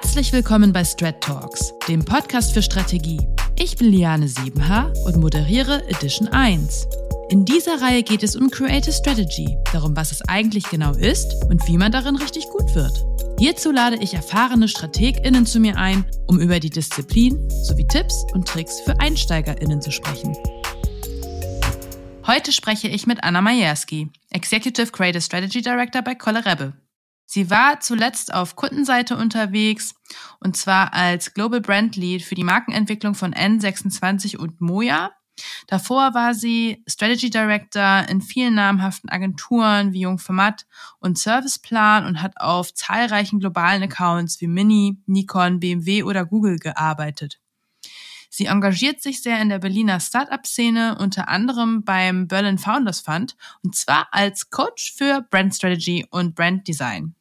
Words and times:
Herzlich 0.00 0.32
willkommen 0.32 0.72
bei 0.72 0.84
Strat 0.84 1.20
Talks, 1.20 1.74
dem 1.88 2.04
Podcast 2.04 2.52
für 2.52 2.62
Strategie. 2.62 3.18
Ich 3.58 3.76
bin 3.76 3.90
Liane 3.90 4.28
Siebenhaar 4.28 4.92
und 5.04 5.16
moderiere 5.16 5.82
Edition 5.88 6.28
1. 6.28 6.86
In 7.30 7.44
dieser 7.44 7.82
Reihe 7.82 8.04
geht 8.04 8.22
es 8.22 8.36
um 8.36 8.48
Creative 8.48 8.92
Strategy, 8.92 9.58
darum, 9.72 9.96
was 9.96 10.12
es 10.12 10.22
eigentlich 10.28 10.70
genau 10.70 10.92
ist 10.92 11.34
und 11.50 11.66
wie 11.66 11.76
man 11.76 11.90
darin 11.90 12.14
richtig 12.14 12.48
gut 12.48 12.76
wird. 12.76 13.04
Hierzu 13.40 13.72
lade 13.72 13.96
ich 13.96 14.14
erfahrene 14.14 14.68
StrategInnen 14.68 15.44
zu 15.46 15.58
mir 15.58 15.76
ein, 15.76 16.04
um 16.28 16.38
über 16.38 16.60
die 16.60 16.70
Disziplin 16.70 17.50
sowie 17.64 17.88
Tipps 17.88 18.24
und 18.34 18.46
Tricks 18.46 18.80
für 18.82 19.00
EinsteigerInnen 19.00 19.82
zu 19.82 19.90
sprechen. 19.90 20.36
Heute 22.24 22.52
spreche 22.52 22.86
ich 22.86 23.08
mit 23.08 23.24
Anna 23.24 23.40
Majerski, 23.40 24.12
Executive 24.30 24.92
Creative 24.92 25.22
Strategy 25.22 25.60
Director 25.60 26.02
bei 26.02 26.14
Kollerebbe. 26.14 26.74
Sie 27.30 27.50
war 27.50 27.80
zuletzt 27.80 28.32
auf 28.32 28.56
Kundenseite 28.56 29.14
unterwegs 29.14 29.94
und 30.40 30.56
zwar 30.56 30.94
als 30.94 31.34
Global 31.34 31.60
Brand 31.60 31.94
Lead 31.94 32.22
für 32.22 32.34
die 32.34 32.42
Markenentwicklung 32.42 33.14
von 33.14 33.34
N26 33.34 34.38
und 34.38 34.62
Moja. 34.62 35.12
Davor 35.66 36.14
war 36.14 36.32
sie 36.32 36.82
Strategy 36.88 37.28
Director 37.28 38.08
in 38.08 38.22
vielen 38.22 38.54
namhaften 38.54 39.10
Agenturen 39.10 39.92
wie 39.92 40.00
Jungformat 40.00 40.64
und 41.00 41.18
Serviceplan 41.18 42.06
und 42.06 42.22
hat 42.22 42.40
auf 42.40 42.72
zahlreichen 42.72 43.40
globalen 43.40 43.82
Accounts 43.82 44.40
wie 44.40 44.46
Mini, 44.46 44.96
Nikon, 45.04 45.60
BMW 45.60 46.04
oder 46.04 46.24
Google 46.24 46.58
gearbeitet. 46.58 47.40
Sie 48.30 48.46
engagiert 48.46 49.02
sich 49.02 49.22
sehr 49.22 49.42
in 49.42 49.50
der 49.50 49.58
Berliner 49.58 50.00
Startup-Szene, 50.00 50.96
unter 50.98 51.28
anderem 51.28 51.84
beim 51.84 52.26
Berlin 52.26 52.56
Founders 52.56 53.00
Fund, 53.00 53.36
und 53.62 53.76
zwar 53.76 54.08
als 54.12 54.48
Coach 54.48 54.94
für 54.96 55.26
Brand 55.30 55.54
Strategy 55.54 56.06
und 56.10 56.34
Brand 56.34 56.66
Design. 56.66 57.14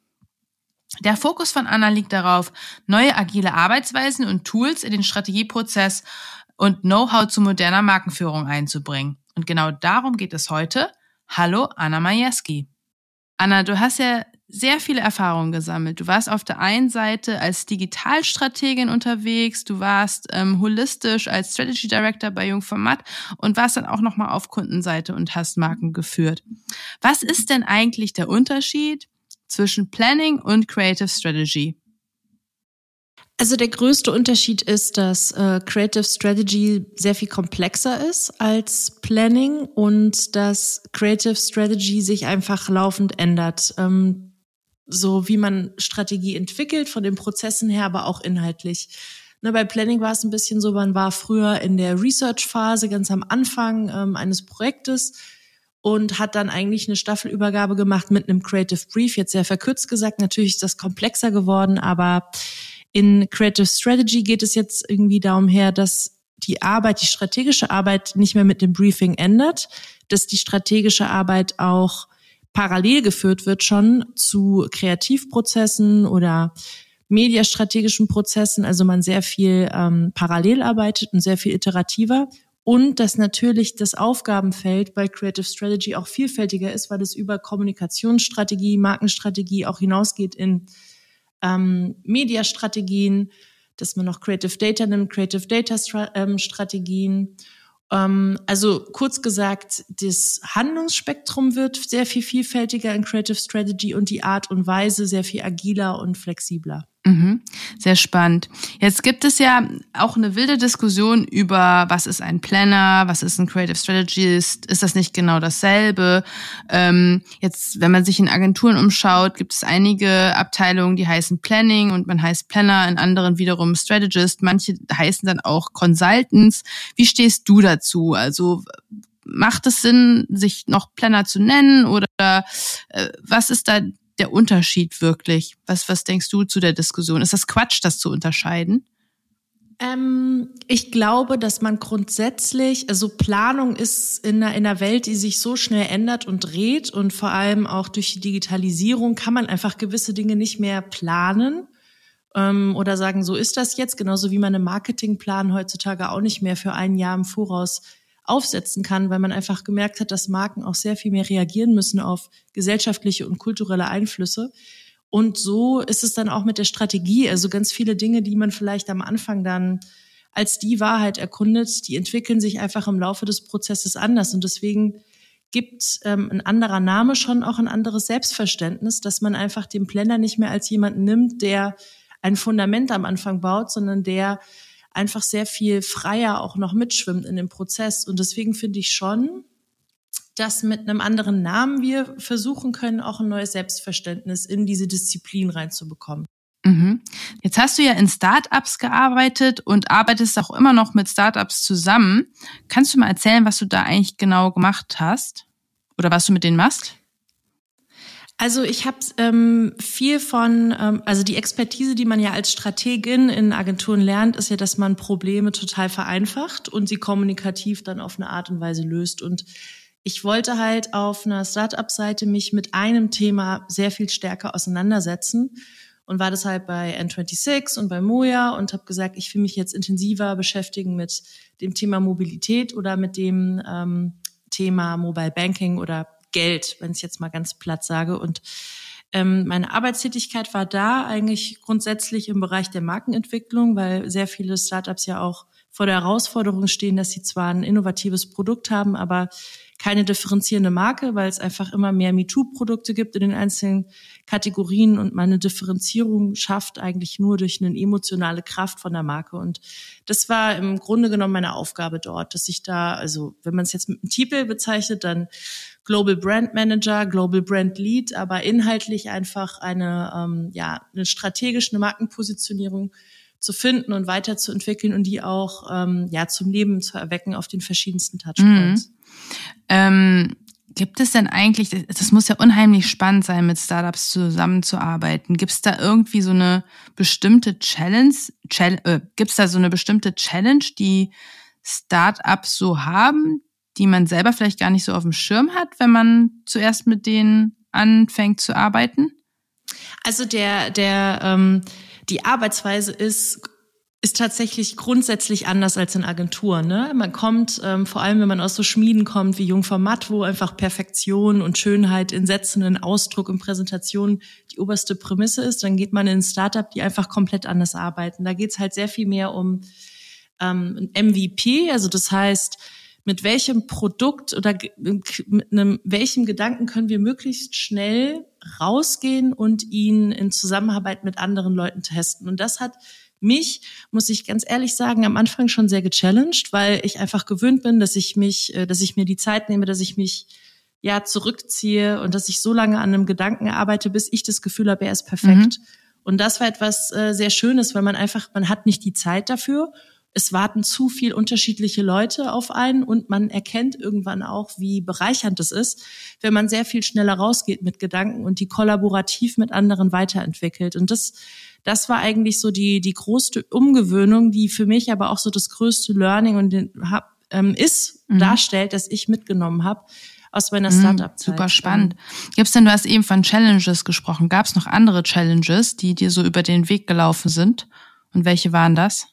Der 1.02 1.18
Fokus 1.18 1.52
von 1.52 1.68
Anna 1.68 1.90
liegt 1.90 2.14
darauf, 2.14 2.52
neue 2.88 3.16
agile 3.16 3.54
Arbeitsweisen 3.54 4.28
und 4.28 4.46
Tools 4.46 4.84
in 4.84 4.92
den 4.92 5.04
Strategieprozess 5.04 6.04
und 6.56 6.82
Know-how 6.82 7.28
zu 7.28 7.42
moderner 7.42 7.82
Markenführung 7.82 8.48
einzubringen. 8.48 9.18
Und 9.36 9.46
genau 9.46 9.72
darum 9.72 10.18
geht 10.18 10.34
es 10.34 10.50
heute. 10.50 10.92
Hallo, 11.28 11.70
Anna 11.76 12.00
Majewski. 12.00 12.68
Anna, 13.38 13.64
du 13.64 13.80
hast 13.80 14.00
ja 14.00 14.24
sehr 14.48 14.80
viele 14.80 15.02
Erfahrungen 15.02 15.52
gesammelt. 15.52 16.00
Du 16.00 16.08
warst 16.08 16.32
auf 16.32 16.44
der 16.44 16.60
einen 16.60 16.90
Seite 16.90 17.42
als 17.42 17.66
Digitalstrategin 17.66 18.90
unterwegs, 18.90 19.66
du 19.66 19.80
warst 19.80 20.28
ähm, 20.32 20.62
holistisch 20.62 21.28
als 21.28 21.52
Strategy 21.52 21.88
Director 21.90 22.32
bei 22.32 22.48
Jungformat 22.48 23.04
und 23.38 23.58
warst 23.58 23.76
dann 23.76 23.86
auch 23.86 24.00
nochmal 24.00 24.30
auf 24.30 24.50
Kundenseite 24.50 25.14
und 25.14 25.36
hast 25.36 25.58
Marken 25.58 25.92
geführt. 25.92 26.44
Was 27.02 27.24
ist 27.24 27.50
denn 27.50 27.64
eigentlich 27.64 28.14
der 28.14 28.30
Unterschied 28.30 29.10
zwischen 29.48 29.90
Planning 29.90 30.40
und 30.40 30.68
Creative 30.68 31.08
Strategy? 31.08 31.80
Also 33.40 33.56
der 33.56 33.68
größte 33.68 34.12
Unterschied 34.12 34.64
ist, 34.64 34.98
dass 34.98 35.32
äh, 35.32 35.60
Creative 35.64 36.04
Strategy 36.04 36.88
sehr 36.96 37.14
viel 37.14 37.28
komplexer 37.28 38.10
ist 38.10 38.42
als 38.42 39.00
Planning 39.02 39.60
und 39.60 40.36
dass 40.36 40.82
Creative 40.92 41.36
Strategy 41.36 42.02
sich 42.02 42.26
einfach 42.26 42.68
laufend 42.68 43.20
ändert. 43.20 43.76
Ähm, 43.78 44.34
so 44.88 45.28
wie 45.28 45.38
man 45.38 45.74
Strategie 45.78 46.36
entwickelt, 46.36 46.90
von 46.90 47.04
den 47.04 47.16
Prozessen 47.16 47.70
her, 47.70 47.86
aber 47.86 48.08
auch 48.08 48.22
inhaltlich. 48.22 48.90
Ne, 49.42 49.52
bei 49.52 49.66
Planning 49.66 50.02
war 50.02 50.14
es 50.14 50.24
ein 50.24 50.32
bisschen 50.32 50.60
so, 50.60 50.72
man 50.72 50.96
war 50.96 51.12
früher 51.12 51.62
in 51.62 51.78
der 51.78 52.02
Research-Phase, 52.02 52.90
ganz 52.90 53.12
am 53.12 53.24
Anfang 53.28 53.90
ähm, 53.90 54.16
eines 54.16 54.46
Projektes 54.46 55.14
und 55.82 56.20
hat 56.20 56.36
dann 56.36 56.50
eigentlich 56.50 56.88
eine 56.88 56.96
Staffelübergabe 56.96 57.76
gemacht 57.76 58.12
mit 58.12 58.28
einem 58.28 58.42
Creative 58.42 58.82
Brief. 58.92 59.18
Jetzt 59.18 59.32
sehr 59.32 59.46
verkürzt 59.46 59.88
gesagt, 59.88 60.20
natürlich 60.20 60.56
ist 60.56 60.64
das 60.64 60.78
komplexer 60.78 61.32
geworden, 61.32 61.78
aber 61.78 62.30
in 62.92 63.30
Creative 63.30 63.66
Strategy 63.66 64.24
geht 64.24 64.44
es 64.44 64.56
jetzt 64.56 64.86
irgendwie 64.90 65.20
darum 65.20 65.48
her, 65.48 65.72
dass 65.72 66.18
die 66.38 66.62
Arbeit, 66.62 67.02
die 67.02 67.08
strategische 67.08 67.72
Arbeit 67.72 68.14
nicht 68.16 68.36
mehr 68.36 68.44
mit 68.44 68.62
dem 68.62 68.74
Briefing 68.74 69.16
ändert, 69.16 69.70
dass 70.08 70.28
die 70.28 70.38
strategische 70.38 71.08
Arbeit 71.08 71.56
auch 71.58 72.08
parallel 72.54 73.02
geführt 73.02 73.46
wird 73.46 73.64
schon 73.64 74.06
zu 74.16 74.68
Kreativprozessen 74.72 76.06
oder 76.06 76.54
mediastrategischen 77.10 78.08
Prozessen, 78.08 78.66
also 78.66 78.84
man 78.84 79.02
sehr 79.02 79.22
viel 79.22 79.70
ähm, 79.74 80.12
parallel 80.14 80.62
arbeitet 80.62 81.14
und 81.14 81.22
sehr 81.22 81.38
viel 81.38 81.54
iterativer 81.54 82.28
und 82.68 83.00
dass 83.00 83.18
natürlich 83.18 83.78
das 83.78 83.94
Aufgabenfeld 83.94 84.94
bei 84.94 85.08
Creative 85.08 85.46
Strategy 85.46 85.96
auch 85.96 86.06
vielfältiger 86.06 86.74
ist, 86.74 86.90
weil 86.90 87.02
es 87.02 87.16
über 87.16 87.40
Kommunikationsstrategie, 87.40 88.78
Markenstrategie 88.78 89.66
auch 89.66 89.80
hinausgeht 89.80 90.36
in 90.36 90.66
ähm, 91.42 91.96
Mediastrategien, 92.04 93.32
dass 93.78 93.96
man 93.96 94.06
noch 94.06 94.20
Creative 94.20 94.58
Data 94.58 94.86
nimmt, 94.86 95.14
Creative 95.14 95.48
Data 95.48 95.78
ähm, 96.14 96.38
Strategien. 96.40 97.38
Ähm, 97.90 98.38
also 98.48 98.84
kurz 98.92 99.22
gesagt, 99.22 99.86
das 99.88 100.42
Handlungsspektrum 100.44 101.56
wird 101.56 101.78
sehr 101.78 102.06
viel 102.06 102.22
vielfältiger 102.22 102.94
in 102.94 103.06
Creative 103.06 103.38
Strategy 103.38 103.94
und 103.94 104.10
die 104.10 104.24
Art 104.24 104.52
und 104.52 104.68
Weise 104.68 105.08
sehr 105.08 105.24
viel 105.24 105.42
agiler 105.42 106.00
und 106.00 106.18
flexibler. 106.18 106.86
Mhm. 107.08 107.42
Sehr 107.80 107.96
spannend. 107.96 108.50
Jetzt 108.82 109.02
gibt 109.02 109.24
es 109.24 109.40
ja 109.40 109.66
auch 109.94 110.18
eine 110.18 110.36
wilde 110.36 110.58
Diskussion 110.58 111.24
über, 111.24 111.86
was 111.88 112.06
ist 112.06 112.22
ein 112.22 112.42
Planner, 112.42 113.04
was 113.08 113.24
ist 113.24 113.40
ein 113.40 113.48
Creative 113.48 113.78
Strategist, 113.78 114.66
ist 114.66 114.84
das 114.84 114.94
nicht 114.94 115.14
genau 115.14 115.40
dasselbe? 115.40 116.24
Ähm, 116.70 117.22
jetzt, 117.40 117.80
wenn 117.80 117.92
man 117.92 118.04
sich 118.04 118.20
in 118.20 118.28
Agenturen 118.28 118.78
umschaut, 118.78 119.38
gibt 119.38 119.54
es 119.54 119.64
einige 119.64 120.36
Abteilungen, 120.36 120.98
die 120.98 121.08
heißen 121.08 121.40
Planning 121.40 121.92
und 121.92 122.08
man 122.08 122.22
heißt 122.22 122.50
Planner, 122.50 122.88
in 122.90 122.98
anderen 122.98 123.38
wiederum 123.38 123.76
Strategist, 123.76 124.42
manche 124.42 124.76
heißen 124.92 125.26
dann 125.26 125.40
auch 125.40 125.72
Consultants. 125.72 126.64
Wie 126.98 127.06
stehst 127.06 127.48
du 127.48 127.62
dazu? 127.62 128.14
Also 128.14 128.64
macht 129.24 129.66
es 129.68 129.82
Sinn, 129.82 130.26
sich 130.30 130.66
noch 130.68 130.94
Planner 130.96 131.24
zu 131.24 131.42
nennen 131.42 131.86
oder 131.86 132.08
äh, 132.20 133.10
was 133.22 133.50
ist 133.50 133.68
da 133.68 133.80
der 134.20 134.32
Unterschied 134.32 135.02
wirklich? 135.02 135.56
Was, 135.66 135.90
was 135.90 136.04
denkst 136.04 136.30
du 136.30 136.44
zu 136.44 136.60
der 136.60 136.74
Diskussion? 136.74 137.22
Ist 137.22 137.34
das 137.34 137.48
Quatsch, 137.48 137.80
das 137.84 138.00
zu 138.00 138.10
unterscheiden? 138.10 138.86
Ähm, 139.80 140.50
ich 140.68 140.92
glaube, 140.92 141.38
dass 141.38 141.62
man 141.62 141.78
grundsätzlich, 141.80 142.90
also 142.90 143.10
Planung 143.10 143.76
ist 143.76 144.26
in 144.26 144.42
einer, 144.42 144.56
in 144.56 144.66
einer 144.66 144.80
Welt, 144.80 145.06
die 145.06 145.16
sich 145.16 145.40
so 145.40 145.56
schnell 145.56 145.88
ändert 145.90 146.26
und 146.26 146.40
dreht 146.40 146.90
und 146.90 147.14
vor 147.14 147.30
allem 147.30 147.68
auch 147.68 147.88
durch 147.88 148.14
die 148.14 148.20
Digitalisierung 148.20 149.14
kann 149.14 149.36
man 149.36 149.46
einfach 149.46 149.78
gewisse 149.78 150.16
Dinge 150.16 150.36
nicht 150.36 150.60
mehr 150.60 150.82
planen 150.82 151.68
ähm, 152.36 152.76
oder 152.76 152.98
sagen, 152.98 153.24
so 153.24 153.36
ist 153.36 153.58
das 153.58 153.78
jetzt, 153.78 153.98
genauso 153.98 154.32
wie 154.32 154.40
man 154.40 154.56
einen 154.56 154.64
Marketingplan 154.64 155.54
heutzutage 155.54 156.10
auch 156.10 156.22
nicht 156.22 156.42
mehr 156.42 156.56
für 156.56 156.74
ein 156.74 156.96
Jahr 156.96 157.16
im 157.16 157.26
Voraus 157.26 157.84
aufsetzen 158.28 158.84
kann, 158.84 159.10
weil 159.10 159.20
man 159.20 159.32
einfach 159.32 159.64
gemerkt 159.64 160.00
hat, 160.00 160.12
dass 160.12 160.28
Marken 160.28 160.64
auch 160.64 160.76
sehr 160.76 160.96
viel 160.96 161.12
mehr 161.12 161.30
reagieren 161.30 161.74
müssen 161.74 162.00
auf 162.00 162.30
gesellschaftliche 162.54 163.28
und 163.28 163.40
kulturelle 163.40 163.88
Einflüsse. 163.88 164.52
Und 165.10 165.38
so 165.38 165.80
ist 165.80 166.04
es 166.04 166.14
dann 166.14 166.30
auch 166.30 166.44
mit 166.44 166.58
der 166.58 166.66
Strategie. 166.66 167.30
Also 167.30 167.50
ganz 167.50 167.72
viele 167.72 167.96
Dinge, 167.96 168.22
die 168.22 168.36
man 168.36 168.52
vielleicht 168.52 168.90
am 168.90 169.02
Anfang 169.02 169.44
dann 169.44 169.80
als 170.34 170.60
die 170.60 170.80
Wahrheit 170.80 171.18
erkundet, 171.18 171.88
die 171.88 171.96
entwickeln 171.96 172.40
sich 172.42 172.60
einfach 172.60 172.88
im 172.88 173.00
Laufe 173.00 173.26
des 173.26 173.46
Prozesses 173.46 173.96
anders. 173.96 174.34
Und 174.34 174.44
deswegen 174.44 175.02
gibt 175.52 176.00
ähm, 176.04 176.30
ein 176.32 176.46
anderer 176.46 176.80
Name 176.80 177.16
schon 177.16 177.44
auch 177.44 177.58
ein 177.58 177.68
anderes 177.68 178.08
Selbstverständnis, 178.08 179.02
dass 179.02 179.22
man 179.22 179.34
einfach 179.34 179.66
den 179.66 179.88
Planner 179.88 180.18
nicht 180.18 180.38
mehr 180.38 180.52
als 180.52 180.70
jemanden 180.70 181.06
nimmt, 181.06 181.42
der 181.42 181.76
ein 182.22 182.36
Fundament 182.36 182.92
am 182.92 183.06
Anfang 183.06 183.40
baut, 183.40 183.72
sondern 183.72 184.04
der 184.04 184.40
einfach 184.98 185.22
sehr 185.22 185.46
viel 185.46 185.82
freier 185.82 186.42
auch 186.42 186.58
noch 186.58 186.74
mitschwimmt 186.74 187.26
in 187.26 187.36
dem 187.36 187.48
Prozess. 187.48 188.06
Und 188.06 188.20
deswegen 188.20 188.54
finde 188.54 188.80
ich 188.80 188.92
schon, 188.92 189.46
dass 190.36 190.64
mit 190.64 190.82
einem 190.82 191.02
anderen 191.02 191.42
Namen 191.42 191.82
wir 191.82 192.16
versuchen 192.18 192.72
können, 192.72 193.00
auch 193.00 193.20
ein 193.20 193.30
neues 193.30 193.54
Selbstverständnis 193.54 194.46
in 194.46 194.66
diese 194.66 194.88
Disziplin 194.88 195.50
reinzubekommen. 195.50 196.26
Mhm. 196.66 197.02
Jetzt 197.42 197.58
hast 197.58 197.78
du 197.78 197.84
ja 197.84 197.94
in 197.94 198.10
Startups 198.10 198.78
gearbeitet 198.78 199.62
und 199.62 199.90
arbeitest 199.90 200.38
auch 200.38 200.52
immer 200.52 200.74
noch 200.74 200.94
mit 200.94 201.08
Startups 201.08 201.64
zusammen. 201.64 202.28
Kannst 202.68 202.94
du 202.94 203.00
mal 203.00 203.08
erzählen, 203.08 203.46
was 203.46 203.60
du 203.60 203.66
da 203.66 203.84
eigentlich 203.84 204.18
genau 204.18 204.52
gemacht 204.52 205.00
hast? 205.00 205.46
Oder 205.98 206.12
was 206.12 206.26
du 206.26 206.34
mit 206.34 206.44
denen 206.44 206.58
machst? 206.58 206.97
Also 208.40 208.62
ich 208.62 208.86
habe 208.86 208.98
ähm, 209.18 209.74
viel 209.80 210.20
von, 210.20 210.76
ähm, 210.80 211.02
also 211.06 211.24
die 211.24 211.36
Expertise, 211.36 211.96
die 211.96 212.06
man 212.06 212.20
ja 212.20 212.32
als 212.32 212.52
Strategin 212.52 213.30
in 213.30 213.52
Agenturen 213.52 214.00
lernt, 214.00 214.36
ist 214.36 214.50
ja, 214.50 214.58
dass 214.58 214.78
man 214.78 214.96
Probleme 214.96 215.52
total 215.52 215.90
vereinfacht 215.90 216.70
und 216.70 216.88
sie 216.88 216.98
kommunikativ 216.98 217.84
dann 217.84 218.00
auf 218.00 218.20
eine 218.20 218.30
Art 218.30 218.52
und 218.52 218.60
Weise 218.60 218.84
löst. 218.84 219.24
Und 219.24 219.46
ich 220.04 220.24
wollte 220.24 220.60
halt 220.60 220.94
auf 220.94 221.26
einer 221.26 221.44
Startup-Seite 221.46 222.28
mich 222.28 222.54
mit 222.54 222.76
einem 222.76 223.10
Thema 223.10 223.66
sehr 223.70 223.90
viel 223.90 224.08
stärker 224.08 224.54
auseinandersetzen 224.54 225.56
und 226.06 226.20
war 226.20 226.30
deshalb 226.30 226.68
bei 226.68 226.96
N26 227.02 227.80
und 227.80 227.90
bei 227.90 228.02
Moja 228.02 228.52
und 228.52 228.72
habe 228.72 228.86
gesagt, 228.86 229.18
ich 229.18 229.34
will 229.34 229.42
mich 229.42 229.56
jetzt 229.56 229.74
intensiver 229.74 230.36
beschäftigen 230.36 230.96
mit 230.96 231.24
dem 231.60 231.74
Thema 231.74 232.00
Mobilität 232.00 232.78
oder 232.78 232.98
mit 232.98 233.18
dem 233.18 233.62
ähm, 233.68 234.14
Thema 234.52 234.96
Mobile 234.96 235.32
Banking 235.32 235.80
oder 235.80 236.08
Geld, 236.40 236.78
wenn 236.80 236.92
ich 236.92 237.02
jetzt 237.02 237.20
mal 237.20 237.32
ganz 237.32 237.54
platt 237.58 237.84
sage. 237.84 238.20
Und 238.20 238.42
Ähm, 239.14 239.48
meine 239.48 239.72
Arbeitstätigkeit 239.72 240.54
war 240.54 240.66
da 240.66 241.06
eigentlich 241.08 241.62
grundsätzlich 241.62 242.28
im 242.28 242.42
Bereich 242.42 242.70
der 242.70 242.82
Markenentwicklung, 242.82 243.76
weil 243.78 244.10
sehr 244.12 244.28
viele 244.28 244.58
Startups 244.58 245.06
ja 245.06 245.22
auch 245.22 245.46
vor 245.72 245.86
der 245.86 246.02
Herausforderung 246.02 246.68
stehen, 246.68 246.98
dass 246.98 247.12
sie 247.12 247.22
zwar 247.22 247.50
ein 247.54 247.64
innovatives 247.64 248.30
Produkt 248.30 248.70
haben, 248.70 248.98
aber 248.98 249.30
keine 249.78 250.04
differenzierende 250.04 250.72
Marke, 250.72 251.14
weil 251.14 251.30
es 251.30 251.40
einfach 251.40 251.72
immer 251.72 251.92
mehr 251.92 252.12
MeToo-Produkte 252.12 252.94
gibt 252.94 253.16
in 253.16 253.22
den 253.22 253.34
einzelnen 253.34 253.86
Kategorien 254.26 254.98
und 254.98 255.14
man 255.14 255.30
eine 255.30 255.40
Differenzierung 255.40 256.34
schafft 256.36 256.80
eigentlich 256.80 257.20
nur 257.20 257.38
durch 257.38 257.62
eine 257.62 257.78
emotionale 257.78 258.42
Kraft 258.42 258.80
von 258.80 258.94
der 258.94 259.04
Marke. 259.04 259.38
Und 259.38 259.62
das 260.06 260.30
war 260.30 260.56
im 260.56 260.80
Grunde 260.80 261.10
genommen 261.10 261.34
meine 261.34 261.54
Aufgabe 261.54 262.00
dort, 262.00 262.34
dass 262.34 262.50
ich 262.50 262.64
da, 262.64 262.96
also 262.96 263.36
wenn 263.44 263.56
man 263.56 263.64
es 263.64 263.74
jetzt 263.74 263.88
mit 263.88 264.02
einem 264.02 264.10
Titel 264.10 264.46
bezeichnet, 264.46 265.04
dann 265.04 265.28
Global 265.86 266.18
Brand 266.18 266.54
Manager, 266.54 267.06
Global 267.06 267.42
Brand 267.42 267.78
Lead, 267.78 268.16
aber 268.16 268.44
inhaltlich 268.44 269.10
einfach 269.10 269.60
eine, 269.60 270.12
ähm, 270.16 270.50
ja, 270.54 270.82
eine 270.94 271.06
strategische 271.06 271.78
Markenpositionierung 271.78 272.92
zu 273.40 273.54
finden 273.54 273.94
und 273.94 274.08
weiterzuentwickeln 274.08 274.94
und 274.94 275.04
die 275.04 275.22
auch 275.22 275.70
ähm, 275.72 276.08
ja 276.10 276.28
zum 276.28 276.52
Leben 276.52 276.82
zu 276.82 276.98
erwecken 276.98 277.36
auf 277.36 277.48
den 277.48 277.62
verschiedensten 277.62 278.18
Touchpoints. 278.18 278.90
Mhm. 278.90 278.97
Ähm, 279.70 280.36
gibt 280.78 281.00
es 281.00 281.12
denn 281.12 281.28
eigentlich, 281.28 281.70
das 281.88 282.12
muss 282.12 282.28
ja 282.28 282.36
unheimlich 282.36 282.88
spannend 282.88 283.26
sein, 283.26 283.48
mit 283.48 283.58
Startups 283.58 284.10
zusammenzuarbeiten. 284.12 285.36
Gibt 285.36 285.52
es 285.52 285.62
da 285.62 285.78
irgendwie 285.80 286.22
so 286.22 286.30
eine 286.30 286.64
bestimmte 286.96 287.58
Challenge? 287.58 288.14
Chal 288.50 288.80
äh, 288.84 289.00
Gibt 289.16 289.32
es 289.32 289.38
da 289.38 289.48
so 289.48 289.58
eine 289.58 289.70
bestimmte 289.70 290.14
Challenge, 290.14 290.64
die 290.78 291.12
Startups 291.64 292.58
so 292.58 292.86
haben, 292.86 293.42
die 293.78 293.88
man 293.88 294.08
selber 294.08 294.34
vielleicht 294.34 294.60
gar 294.60 294.70
nicht 294.70 294.86
so 294.86 294.94
auf 294.94 295.04
dem 295.04 295.12
Schirm 295.12 295.50
hat, 295.56 295.80
wenn 295.80 295.92
man 295.92 296.30
zuerst 296.46 296.88
mit 296.88 297.06
denen 297.06 297.58
anfängt 297.72 298.40
zu 298.40 298.56
arbeiten? 298.56 299.12
Also 300.04 300.26
der, 300.26 300.70
der, 300.70 301.20
ähm, 301.24 301.62
die 302.08 302.24
Arbeitsweise 302.24 302.92
ist 302.92 303.42
ist 304.02 304.18
tatsächlich 304.18 304.78
grundsätzlich 304.78 305.48
anders 305.48 305.76
als 305.76 305.96
in 305.96 306.04
Agenturen. 306.04 306.68
Ne? 306.68 306.92
Man 306.94 307.12
kommt, 307.12 307.60
ähm, 307.64 307.88
vor 307.88 308.02
allem 308.02 308.20
wenn 308.20 308.28
man 308.28 308.40
aus 308.40 308.56
so 308.56 308.62
Schmieden 308.62 309.06
kommt 309.06 309.40
wie 309.40 309.46
Jungfer 309.46 309.80
Matt, 309.80 310.12
wo 310.12 310.22
einfach 310.22 310.56
Perfektion 310.56 311.42
und 311.42 311.58
Schönheit 311.58 312.12
in 312.12 312.28
Sätzen, 312.28 312.62
in 312.62 312.78
Ausdruck 312.78 313.28
und 313.28 313.40
Präsentation 313.40 314.22
die 314.52 314.60
oberste 314.60 314.96
Prämisse 314.96 315.44
ist, 315.44 315.64
dann 315.64 315.78
geht 315.78 315.94
man 315.94 316.06
in 316.06 316.20
ein 316.20 316.24
Startup, 316.24 316.70
die 316.70 316.84
einfach 316.84 317.10
komplett 317.10 317.48
anders 317.48 317.74
arbeiten. 317.74 318.24
Da 318.24 318.34
geht's 318.34 318.60
halt 318.60 318.76
sehr 318.76 318.88
viel 318.88 319.08
mehr 319.08 319.34
um 319.34 319.62
ähm, 320.40 320.92
MVP, 320.96 321.72
also 321.72 321.88
das 321.88 322.12
heißt, 322.12 322.58
mit 323.04 323.24
welchem 323.24 323.68
Produkt 323.68 324.34
oder 324.34 324.56
mit 324.76 325.52
einem, 325.52 325.80
welchem 325.86 326.26
Gedanken 326.26 326.66
können 326.66 326.90
wir 326.90 327.00
möglichst 327.00 327.56
schnell 327.56 328.26
rausgehen 328.60 329.34
und 329.34 329.64
ihn 329.72 330.12
in 330.12 330.30
Zusammenarbeit 330.30 331.04
mit 331.06 331.18
anderen 331.18 331.56
Leuten 331.56 331.82
testen. 331.82 332.28
Und 332.28 332.42
das 332.42 332.60
hat 332.60 332.74
mich, 333.20 333.62
muss 333.92 334.10
ich 334.10 334.26
ganz 334.26 334.44
ehrlich 334.48 334.76
sagen, 334.76 335.06
am 335.06 335.18
Anfang 335.18 335.48
schon 335.48 335.70
sehr 335.70 335.82
gechallenged, 335.82 336.52
weil 336.52 336.82
ich 336.84 337.00
einfach 337.00 337.26
gewöhnt 337.26 337.64
bin, 337.64 337.80
dass 337.80 337.96
ich 337.96 338.16
mich, 338.16 338.54
äh, 338.56 338.66
dass 338.66 338.82
ich 338.82 338.96
mir 338.96 339.06
die 339.06 339.18
Zeit 339.18 339.50
nehme, 339.50 339.66
dass 339.66 339.80
ich 339.80 339.98
mich 339.98 340.28
ja 340.82 341.04
zurückziehe 341.04 342.02
und 342.02 342.14
dass 342.14 342.30
ich 342.30 342.42
so 342.42 342.54
lange 342.54 342.78
an 342.78 342.94
einem 342.94 343.06
Gedanken 343.06 343.50
arbeite, 343.50 343.90
bis 343.90 344.08
ich 344.12 344.24
das 344.24 344.42
Gefühl 344.42 344.70
habe, 344.70 344.86
er 344.86 344.92
ist 344.92 345.08
perfekt. 345.08 345.60
Mhm. 345.60 345.66
Und 346.04 346.18
das 346.20 346.40
war 346.40 346.48
etwas 346.48 346.92
äh, 346.92 347.14
sehr 347.14 347.30
Schönes, 347.30 347.76
weil 347.76 347.82
man 347.82 347.96
einfach, 347.96 348.30
man 348.34 348.48
hat 348.48 348.66
nicht 348.66 348.86
die 348.86 348.94
Zeit 348.94 349.30
dafür 349.30 349.74
es 350.18 350.34
warten 350.34 350.64
zu 350.64 350.90
viel 350.90 351.14
unterschiedliche 351.14 351.84
Leute 351.84 352.34
auf 352.34 352.50
einen 352.50 352.82
und 352.82 353.08
man 353.08 353.30
erkennt 353.30 353.80
irgendwann 353.80 354.24
auch, 354.24 354.50
wie 354.58 354.82
bereichernd 354.82 355.40
es 355.40 355.52
ist, 355.52 355.84
wenn 356.22 356.34
man 356.34 356.50
sehr 356.50 356.66
viel 356.66 356.82
schneller 356.82 357.14
rausgeht 357.14 357.62
mit 357.62 357.78
Gedanken 357.78 358.26
und 358.26 358.40
die 358.40 358.48
kollaborativ 358.48 359.38
mit 359.38 359.52
anderen 359.52 359.92
weiterentwickelt. 359.92 360.76
Und 360.76 360.90
das, 360.90 361.14
das 361.68 361.90
war 361.90 361.98
eigentlich 361.98 362.40
so 362.40 362.50
die, 362.50 362.80
die 362.80 362.94
größte 362.94 363.44
Umgewöhnung, 363.52 364.32
die 364.32 364.48
für 364.48 364.66
mich 364.66 364.90
aber 364.90 365.10
auch 365.10 365.18
so 365.18 365.30
das 365.30 365.50
größte 365.50 365.92
Learning 365.92 366.38
und 366.38 366.52
den, 366.52 366.72
hab, 366.90 367.10
ähm, 367.30 367.54
ist, 367.54 368.06
mhm. 368.08 368.20
darstellt, 368.20 368.72
dass 368.72 368.90
ich 368.90 369.10
mitgenommen 369.10 369.66
habe 369.66 369.82
aus 370.32 370.54
meiner 370.54 370.72
mhm, 370.72 370.80
Startup-Zeit. 370.80 371.26
Super 371.26 371.50
spannend. 371.50 371.96
Gibt's 372.38 372.54
denn, 372.54 372.64
du 372.64 372.72
hast 372.72 372.86
eben 372.86 373.04
von 373.04 373.22
Challenges 373.22 373.84
gesprochen. 373.84 374.30
Gab 374.30 374.46
es 374.46 374.56
noch 374.56 374.66
andere 374.66 375.04
Challenges, 375.04 375.76
die 375.76 375.94
dir 375.94 376.10
so 376.10 376.24
über 376.24 376.42
den 376.42 376.70
Weg 376.70 376.88
gelaufen 376.88 377.28
sind? 377.28 377.68
Und 378.14 378.24
welche 378.24 378.54
waren 378.54 378.74
das? 378.74 379.08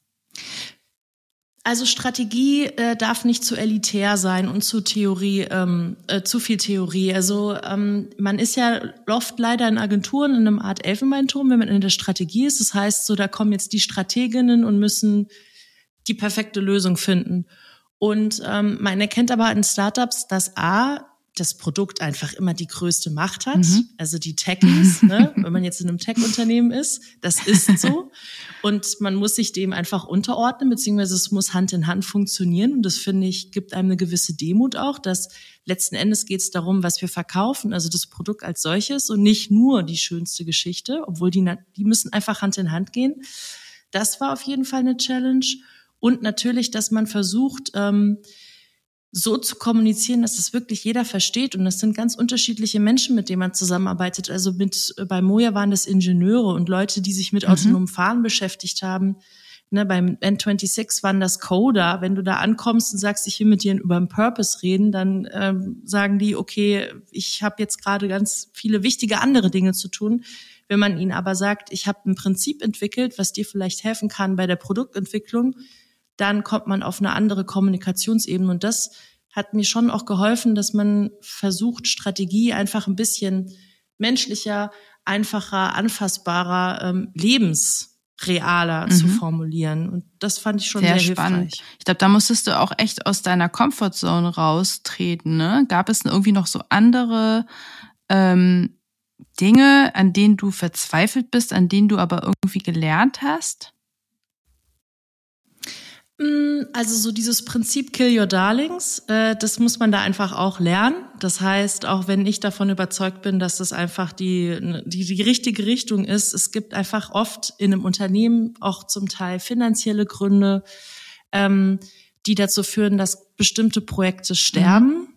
Also 1.66 1.86
Strategie 1.86 2.66
äh, 2.66 2.94
darf 2.94 3.24
nicht 3.24 3.42
zu 3.42 3.56
elitär 3.56 4.18
sein 4.18 4.48
und 4.48 4.62
zu 4.62 4.82
Theorie, 4.82 5.46
ähm, 5.50 5.96
äh, 6.08 6.20
zu 6.20 6.38
viel 6.38 6.58
Theorie. 6.58 7.14
Also 7.14 7.56
ähm, 7.56 8.10
man 8.18 8.38
ist 8.38 8.54
ja 8.54 8.82
oft 9.08 9.38
leider 9.38 9.66
in 9.66 9.78
Agenturen 9.78 10.32
in 10.32 10.46
einem 10.46 10.58
Art 10.58 10.84
Elfenbeinturm, 10.84 11.48
wenn 11.48 11.58
man 11.58 11.68
in 11.68 11.80
der 11.80 11.88
Strategie 11.88 12.44
ist. 12.44 12.60
Das 12.60 12.74
heißt, 12.74 13.06
so 13.06 13.16
da 13.16 13.28
kommen 13.28 13.52
jetzt 13.52 13.72
die 13.72 13.80
Strateginnen 13.80 14.62
und 14.62 14.78
müssen 14.78 15.28
die 16.06 16.12
perfekte 16.12 16.60
Lösung 16.60 16.98
finden. 16.98 17.46
Und 17.98 18.42
ähm, 18.46 18.76
man 18.82 19.00
erkennt 19.00 19.30
aber 19.30 19.50
in 19.50 19.64
Startups, 19.64 20.26
dass 20.26 20.58
A, 20.58 21.06
das 21.36 21.54
Produkt 21.54 22.00
einfach 22.00 22.32
immer 22.32 22.54
die 22.54 22.68
größte 22.68 23.10
Macht 23.10 23.46
hat. 23.46 23.58
Mhm. 23.58 23.88
Also 23.98 24.18
die 24.18 24.36
Techies, 24.36 25.02
ne? 25.02 25.32
wenn 25.36 25.52
man 25.52 25.64
jetzt 25.64 25.80
in 25.80 25.88
einem 25.88 25.98
Tech-Unternehmen 25.98 26.70
ist, 26.70 27.02
das 27.22 27.44
ist 27.46 27.78
so. 27.78 28.12
Und 28.62 29.00
man 29.00 29.16
muss 29.16 29.34
sich 29.34 29.52
dem 29.52 29.72
einfach 29.72 30.04
unterordnen, 30.04 30.70
beziehungsweise 30.70 31.14
es 31.14 31.32
muss 31.32 31.52
Hand 31.52 31.72
in 31.72 31.88
Hand 31.88 32.04
funktionieren. 32.04 32.72
Und 32.74 32.82
das 32.82 32.96
finde 32.96 33.26
ich, 33.26 33.50
gibt 33.50 33.74
einem 33.74 33.88
eine 33.88 33.96
gewisse 33.96 34.34
Demut 34.34 34.76
auch, 34.76 35.00
dass 35.00 35.28
letzten 35.64 35.96
Endes 35.96 36.24
geht 36.26 36.40
es 36.40 36.50
darum, 36.50 36.82
was 36.82 37.00
wir 37.00 37.08
verkaufen, 37.08 37.72
also 37.72 37.88
das 37.88 38.06
Produkt 38.06 38.44
als 38.44 38.62
solches 38.62 39.10
und 39.10 39.22
nicht 39.22 39.50
nur 39.50 39.82
die 39.82 39.96
schönste 39.96 40.44
Geschichte, 40.44 41.02
obwohl 41.06 41.30
die, 41.30 41.44
die 41.76 41.84
müssen 41.84 42.12
einfach 42.12 42.42
Hand 42.42 42.58
in 42.58 42.70
Hand 42.70 42.92
gehen. 42.92 43.22
Das 43.90 44.20
war 44.20 44.32
auf 44.32 44.42
jeden 44.42 44.64
Fall 44.64 44.80
eine 44.80 44.96
Challenge. 44.96 45.46
Und 45.98 46.22
natürlich, 46.22 46.70
dass 46.70 46.90
man 46.90 47.06
versucht, 47.06 47.72
ähm, 47.74 48.18
so 49.16 49.36
zu 49.38 49.54
kommunizieren, 49.54 50.22
dass 50.22 50.38
es 50.38 50.52
wirklich 50.52 50.82
jeder 50.82 51.04
versteht. 51.04 51.54
Und 51.54 51.64
das 51.64 51.78
sind 51.78 51.96
ganz 51.96 52.16
unterschiedliche 52.16 52.80
Menschen, 52.80 53.14
mit 53.14 53.28
denen 53.28 53.38
man 53.38 53.54
zusammenarbeitet. 53.54 54.28
Also 54.28 54.52
mit, 54.52 54.92
bei 55.08 55.22
Moja 55.22 55.54
waren 55.54 55.70
das 55.70 55.86
Ingenieure 55.86 56.48
und 56.48 56.68
Leute, 56.68 57.00
die 57.00 57.12
sich 57.12 57.32
mit 57.32 57.44
mhm. 57.44 57.50
autonomem 57.50 57.88
Fahren 57.88 58.24
beschäftigt 58.24 58.82
haben. 58.82 59.16
Ne, 59.70 59.86
beim 59.86 60.16
N26 60.20 61.04
waren 61.04 61.20
das 61.20 61.38
Coder. 61.38 62.00
Wenn 62.00 62.16
du 62.16 62.22
da 62.22 62.36
ankommst 62.36 62.92
und 62.92 62.98
sagst, 62.98 63.28
ich 63.28 63.38
will 63.38 63.46
mit 63.46 63.62
dir 63.62 63.74
über 63.80 63.96
einen 63.96 64.08
Purpose 64.08 64.62
reden, 64.64 64.90
dann 64.90 65.28
ähm, 65.32 65.80
sagen 65.84 66.18
die, 66.18 66.34
okay, 66.34 66.88
ich 67.12 67.44
habe 67.44 67.56
jetzt 67.60 67.84
gerade 67.84 68.08
ganz 68.08 68.50
viele 68.52 68.82
wichtige 68.82 69.20
andere 69.20 69.48
Dinge 69.48 69.74
zu 69.74 69.86
tun. 69.86 70.24
Wenn 70.66 70.80
man 70.80 70.98
ihnen 70.98 71.12
aber 71.12 71.36
sagt, 71.36 71.72
ich 71.72 71.86
habe 71.86 72.00
ein 72.10 72.16
Prinzip 72.16 72.62
entwickelt, 72.62 73.16
was 73.16 73.32
dir 73.32 73.44
vielleicht 73.44 73.84
helfen 73.84 74.08
kann 74.08 74.34
bei 74.34 74.48
der 74.48 74.56
Produktentwicklung, 74.56 75.54
dann 76.16 76.44
kommt 76.44 76.66
man 76.66 76.82
auf 76.82 77.00
eine 77.00 77.12
andere 77.12 77.44
Kommunikationsebene. 77.44 78.50
Und 78.50 78.64
das 78.64 78.90
hat 79.32 79.52
mir 79.52 79.64
schon 79.64 79.90
auch 79.90 80.04
geholfen, 80.04 80.54
dass 80.54 80.72
man 80.72 81.10
versucht, 81.20 81.88
Strategie 81.88 82.52
einfach 82.52 82.86
ein 82.86 82.96
bisschen 82.96 83.50
menschlicher, 83.98 84.70
einfacher, 85.04 85.74
anfassbarer, 85.74 86.82
ähm, 86.82 87.10
lebensrealer 87.14 88.86
mhm. 88.86 88.90
zu 88.90 89.08
formulieren. 89.08 89.88
Und 89.88 90.04
das 90.20 90.38
fand 90.38 90.60
ich 90.60 90.68
schon 90.68 90.82
sehr, 90.82 90.98
sehr 90.98 91.12
spannend. 91.12 91.52
Hilfreich. 91.52 91.62
Ich 91.78 91.84
glaube, 91.84 91.98
da 91.98 92.08
musstest 92.08 92.46
du 92.46 92.58
auch 92.58 92.72
echt 92.78 93.06
aus 93.06 93.22
deiner 93.22 93.48
Comfortzone 93.48 94.34
raustreten. 94.34 95.36
Ne? 95.36 95.66
Gab 95.68 95.88
es 95.88 96.04
irgendwie 96.04 96.32
noch 96.32 96.46
so 96.46 96.62
andere 96.68 97.46
ähm, 98.08 98.78
Dinge, 99.40 99.92
an 99.94 100.12
denen 100.12 100.36
du 100.36 100.52
verzweifelt 100.52 101.30
bist, 101.30 101.52
an 101.52 101.68
denen 101.68 101.88
du 101.88 101.98
aber 101.98 102.22
irgendwie 102.22 102.60
gelernt 102.60 103.22
hast? 103.22 103.73
Mm, 106.18 106.66
also 106.72 106.96
so 106.96 107.10
dieses 107.10 107.44
Prinzip 107.44 107.92
Kill 107.92 108.18
Your 108.18 108.26
Darlings, 108.26 109.00
äh, 109.08 109.34
das 109.34 109.58
muss 109.58 109.80
man 109.80 109.90
da 109.90 110.00
einfach 110.00 110.32
auch 110.32 110.60
lernen. 110.60 110.96
Das 111.18 111.40
heißt, 111.40 111.86
auch 111.86 112.06
wenn 112.06 112.24
ich 112.24 112.38
davon 112.38 112.70
überzeugt 112.70 113.22
bin, 113.22 113.40
dass 113.40 113.56
das 113.58 113.72
einfach 113.72 114.12
die, 114.12 114.82
die, 114.86 115.04
die 115.04 115.22
richtige 115.22 115.66
Richtung 115.66 116.04
ist, 116.04 116.32
es 116.32 116.52
gibt 116.52 116.72
einfach 116.72 117.10
oft 117.10 117.54
in 117.58 117.72
einem 117.72 117.84
Unternehmen 117.84 118.54
auch 118.60 118.84
zum 118.84 119.08
Teil 119.08 119.40
finanzielle 119.40 120.06
Gründe, 120.06 120.62
ähm, 121.32 121.80
die 122.26 122.36
dazu 122.36 122.62
führen, 122.62 122.96
dass 122.96 123.34
bestimmte 123.36 123.80
Projekte 123.80 124.36
sterben. 124.36 124.88
Mhm. 124.88 125.13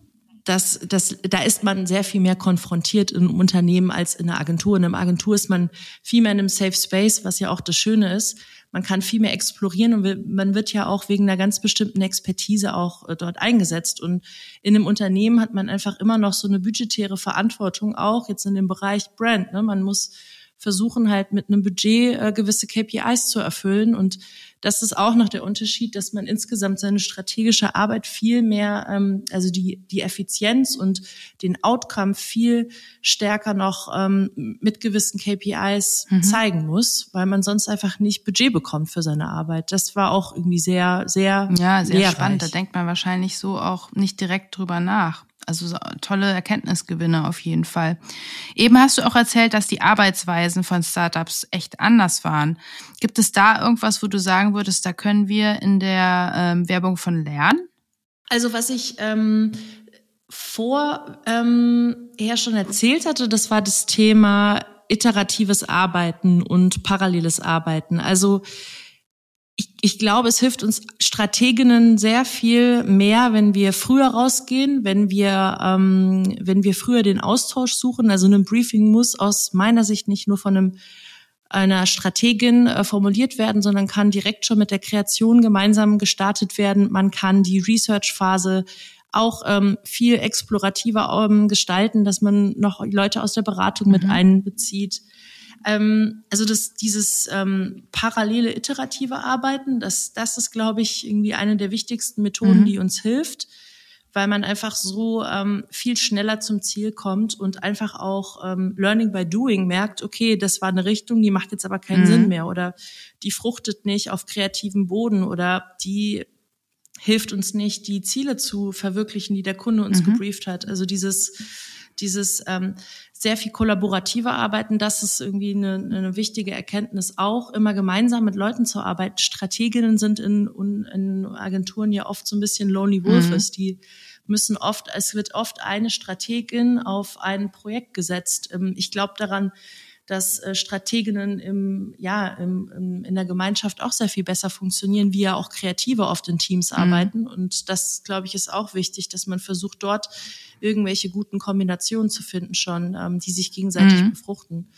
Das, 0.48 0.80
das, 0.88 1.16
da 1.22 1.42
ist 1.42 1.62
man 1.62 1.86
sehr 1.86 2.04
viel 2.04 2.20
mehr 2.20 2.36
konfrontiert 2.36 3.10
in 3.10 3.28
einem 3.28 3.38
Unternehmen 3.38 3.90
als 3.90 4.14
in 4.14 4.30
einer 4.30 4.40
Agentur. 4.40 4.76
In 4.76 4.84
einer 4.84 4.98
Agentur 4.98 5.34
ist 5.34 5.50
man 5.50 5.70
viel 6.02 6.22
mehr 6.22 6.32
in 6.32 6.38
einem 6.38 6.48
Safe 6.48 6.72
Space, 6.72 7.24
was 7.24 7.38
ja 7.38 7.50
auch 7.50 7.60
das 7.60 7.76
Schöne 7.76 8.14
ist 8.14 8.38
man 8.70 8.82
kann 8.82 9.00
viel 9.00 9.20
mehr 9.20 9.32
explorieren 9.32 9.94
und 9.94 10.28
man 10.28 10.54
wird 10.54 10.72
ja 10.72 10.86
auch 10.86 11.08
wegen 11.08 11.24
einer 11.24 11.38
ganz 11.38 11.60
bestimmten 11.60 12.02
Expertise 12.02 12.74
auch 12.74 13.08
äh, 13.08 13.16
dort 13.16 13.38
eingesetzt. 13.38 14.00
Und 14.00 14.24
in 14.62 14.74
einem 14.74 14.86
Unternehmen 14.86 15.40
hat 15.40 15.54
man 15.54 15.68
einfach 15.68 15.98
immer 16.00 16.18
noch 16.18 16.34
so 16.34 16.48
eine 16.48 16.60
budgetäre 16.60 17.16
Verantwortung, 17.16 17.94
auch 17.94 18.28
jetzt 18.28 18.44
in 18.44 18.54
dem 18.54 18.68
Bereich 18.68 19.14
Brand. 19.16 19.52
Ne? 19.52 19.62
Man 19.62 19.82
muss 19.82 20.12
versuchen 20.58 21.08
halt 21.08 21.32
mit 21.32 21.48
einem 21.48 21.62
Budget 21.62 22.20
äh, 22.20 22.32
gewisse 22.32 22.66
KPIs 22.66 23.28
zu 23.28 23.40
erfüllen. 23.40 23.94
Und 23.94 24.18
das 24.60 24.82
ist 24.82 24.96
auch 24.96 25.14
noch 25.14 25.28
der 25.28 25.44
Unterschied, 25.44 25.94
dass 25.94 26.12
man 26.12 26.26
insgesamt 26.26 26.80
seine 26.80 26.98
strategische 26.98 27.74
Arbeit 27.74 28.06
viel 28.06 28.42
mehr, 28.42 28.86
ähm, 28.90 29.24
also 29.30 29.50
die, 29.50 29.84
die 29.90 30.00
Effizienz 30.00 30.76
und 30.76 31.02
den 31.42 31.62
Outcome 31.62 32.14
viel 32.14 32.68
stärker 33.00 33.54
noch 33.54 33.88
ähm, 33.96 34.58
mit 34.60 34.80
gewissen 34.80 35.20
KPIs 35.20 36.06
mhm. 36.10 36.22
zeigen 36.22 36.66
muss, 36.66 37.10
weil 37.12 37.26
man 37.26 37.42
sonst 37.42 37.68
einfach 37.68 38.00
nicht 38.00 38.24
Budget 38.24 38.52
bekommt 38.52 38.90
für 38.90 39.02
seine 39.02 39.28
Arbeit. 39.28 39.70
Das 39.72 39.94
war 39.94 40.10
auch 40.10 40.34
irgendwie 40.34 40.58
sehr, 40.58 41.04
sehr, 41.06 41.48
ja, 41.58 41.84
sehr 41.84 41.98
lehrreich. 41.98 42.12
spannend. 42.12 42.42
Da 42.42 42.48
denkt 42.48 42.74
man 42.74 42.86
wahrscheinlich 42.86 43.38
so 43.38 43.58
auch 43.58 43.92
nicht 43.92 44.20
direkt 44.20 44.56
drüber 44.56 44.80
nach. 44.80 45.24
Also 45.48 45.66
so 45.66 45.76
tolle 46.02 46.30
Erkenntnisgewinne 46.30 47.26
auf 47.26 47.40
jeden 47.40 47.64
Fall. 47.64 47.98
Eben 48.54 48.78
hast 48.78 48.98
du 48.98 49.06
auch 49.06 49.16
erzählt, 49.16 49.54
dass 49.54 49.66
die 49.66 49.80
Arbeitsweisen 49.80 50.62
von 50.62 50.82
Startups 50.82 51.48
echt 51.50 51.80
anders 51.80 52.22
waren. 52.22 52.58
Gibt 53.00 53.18
es 53.18 53.32
da 53.32 53.62
irgendwas, 53.62 54.02
wo 54.02 54.08
du 54.08 54.18
sagen 54.18 54.54
würdest, 54.54 54.84
da 54.84 54.92
können 54.92 55.26
wir 55.26 55.62
in 55.62 55.80
der 55.80 56.32
ähm, 56.36 56.68
Werbung 56.68 56.98
von 56.98 57.24
lernen? 57.24 57.66
Also 58.28 58.52
was 58.52 58.68
ich 58.68 58.96
ähm, 58.98 59.52
vorher 60.28 61.18
ähm, 61.24 62.10
schon 62.34 62.54
erzählt 62.54 63.06
hatte, 63.06 63.26
das 63.26 63.50
war 63.50 63.62
das 63.62 63.86
Thema 63.86 64.60
iteratives 64.88 65.66
Arbeiten 65.66 66.42
und 66.42 66.82
paralleles 66.82 67.40
Arbeiten. 67.40 68.00
Also 68.00 68.42
ich, 69.58 69.70
ich 69.80 69.98
glaube, 69.98 70.28
es 70.28 70.38
hilft 70.38 70.62
uns 70.62 70.82
Strateginnen 71.00 71.98
sehr 71.98 72.24
viel 72.24 72.84
mehr, 72.84 73.32
wenn 73.32 73.54
wir 73.54 73.72
früher 73.72 74.06
rausgehen, 74.06 74.84
wenn 74.84 75.10
wir, 75.10 75.58
ähm, 75.60 76.36
wenn 76.40 76.62
wir 76.62 76.74
früher 76.74 77.02
den 77.02 77.20
Austausch 77.20 77.74
suchen. 77.74 78.10
Also 78.10 78.28
ein 78.28 78.44
Briefing 78.44 78.92
muss 78.92 79.18
aus 79.18 79.52
meiner 79.52 79.82
Sicht 79.82 80.06
nicht 80.06 80.28
nur 80.28 80.38
von 80.38 80.56
einem 80.56 80.78
einer 81.50 81.86
Strategin 81.86 82.66
äh, 82.66 82.84
formuliert 82.84 83.38
werden, 83.38 83.62
sondern 83.62 83.86
kann 83.86 84.10
direkt 84.10 84.44
schon 84.46 84.58
mit 84.58 84.70
der 84.70 84.78
Kreation 84.78 85.40
gemeinsam 85.40 85.98
gestartet 85.98 86.58
werden. 86.58 86.92
Man 86.92 87.10
kann 87.10 87.42
die 87.42 87.58
Research-Phase 87.58 88.64
auch 89.12 89.42
ähm, 89.46 89.78
viel 89.82 90.18
explorativer 90.18 91.26
ähm, 91.28 91.48
gestalten, 91.48 92.04
dass 92.04 92.20
man 92.20 92.52
noch 92.58 92.84
Leute 92.84 93.22
aus 93.22 93.32
der 93.32 93.42
Beratung 93.42 93.90
mit 93.90 94.04
mhm. 94.04 94.10
einbezieht. 94.10 95.00
Ähm, 95.64 96.24
also 96.30 96.44
das, 96.44 96.74
dieses 96.74 97.28
ähm, 97.32 97.84
parallele 97.92 98.56
iterative 98.56 99.16
Arbeiten, 99.16 99.80
das, 99.80 100.12
das 100.12 100.38
ist, 100.38 100.50
glaube 100.50 100.82
ich, 100.82 101.06
irgendwie 101.06 101.34
eine 101.34 101.56
der 101.56 101.70
wichtigsten 101.70 102.22
Methoden, 102.22 102.60
mhm. 102.60 102.64
die 102.64 102.78
uns 102.78 103.00
hilft, 103.00 103.48
weil 104.12 104.28
man 104.28 104.44
einfach 104.44 104.74
so 104.74 105.24
ähm, 105.24 105.64
viel 105.70 105.96
schneller 105.96 106.40
zum 106.40 106.62
Ziel 106.62 106.92
kommt 106.92 107.38
und 107.38 107.62
einfach 107.62 107.94
auch 107.94 108.44
ähm, 108.44 108.74
Learning 108.76 109.12
by 109.12 109.26
Doing 109.26 109.66
merkt, 109.66 110.02
okay, 110.02 110.36
das 110.36 110.60
war 110.60 110.68
eine 110.68 110.84
Richtung, 110.84 111.22
die 111.22 111.30
macht 111.30 111.52
jetzt 111.52 111.64
aber 111.64 111.78
keinen 111.78 112.02
mhm. 112.02 112.06
Sinn 112.06 112.28
mehr 112.28 112.46
oder 112.46 112.74
die 113.22 113.30
fruchtet 113.30 113.84
nicht 113.84 114.10
auf 114.10 114.26
kreativem 114.26 114.86
Boden 114.86 115.22
oder 115.22 115.72
die 115.84 116.24
hilft 117.00 117.32
uns 117.32 117.54
nicht, 117.54 117.86
die 117.86 118.00
Ziele 118.00 118.36
zu 118.36 118.72
verwirklichen, 118.72 119.36
die 119.36 119.42
der 119.42 119.54
Kunde 119.54 119.84
uns 119.84 120.00
mhm. 120.00 120.12
gebrieft 120.12 120.46
hat. 120.46 120.66
Also 120.66 120.84
dieses 120.84 121.42
dieses 122.00 122.42
ähm, 122.46 122.74
sehr 123.12 123.36
viel 123.36 123.52
kollaborative 123.52 124.30
Arbeiten, 124.30 124.78
das 124.78 125.02
ist 125.02 125.20
irgendwie 125.20 125.54
eine, 125.54 125.74
eine 125.74 126.16
wichtige 126.16 126.52
Erkenntnis 126.52 127.14
auch, 127.16 127.52
immer 127.52 127.74
gemeinsam 127.74 128.24
mit 128.24 128.36
Leuten 128.36 128.66
zu 128.66 128.80
arbeiten. 128.80 129.18
Strateginnen 129.18 129.98
sind 129.98 130.20
in, 130.20 130.48
in 130.92 131.26
Agenturen 131.26 131.92
ja 131.92 132.06
oft 132.06 132.26
so 132.26 132.36
ein 132.36 132.40
bisschen 132.40 132.68
Lonely 132.68 133.04
Wolves, 133.04 133.50
mhm. 133.50 133.52
die 133.54 133.80
müssen 134.28 134.56
oft, 134.56 134.88
es 134.94 135.14
wird 135.14 135.34
oft 135.34 135.62
eine 135.62 135.90
Strategin 135.90 136.78
auf 136.78 137.20
ein 137.20 137.50
Projekt 137.50 137.94
gesetzt. 137.94 138.50
Ähm, 138.52 138.74
ich 138.76 138.90
glaube 138.90 139.14
daran, 139.16 139.52
dass 140.08 140.38
äh, 140.38 140.54
Strateginnen 140.54 141.38
im, 141.38 141.94
ja, 141.98 142.28
im, 142.28 142.72
im, 142.74 143.04
in 143.04 143.14
der 143.14 143.26
Gemeinschaft 143.26 143.82
auch 143.82 143.92
sehr 143.92 144.08
viel 144.08 144.24
besser 144.24 144.48
funktionieren, 144.48 145.12
wie 145.12 145.20
ja 145.20 145.34
auch 145.34 145.50
Kreative 145.50 146.06
oft 146.06 146.28
in 146.28 146.38
Teams 146.38 146.70
mhm. 146.70 146.78
arbeiten. 146.78 147.26
Und 147.26 147.68
das, 147.68 148.02
glaube 148.04 148.26
ich, 148.26 148.34
ist 148.34 148.50
auch 148.50 148.72
wichtig, 148.72 149.10
dass 149.10 149.26
man 149.26 149.38
versucht, 149.38 149.82
dort 149.82 150.08
irgendwelche 150.60 151.10
guten 151.10 151.38
Kombinationen 151.38 152.08
zu 152.08 152.22
finden 152.22 152.54
schon, 152.54 152.96
ähm, 152.98 153.18
die 153.18 153.32
sich 153.32 153.52
gegenseitig 153.52 154.00
mhm. 154.00 154.10
befruchten. 154.10 154.70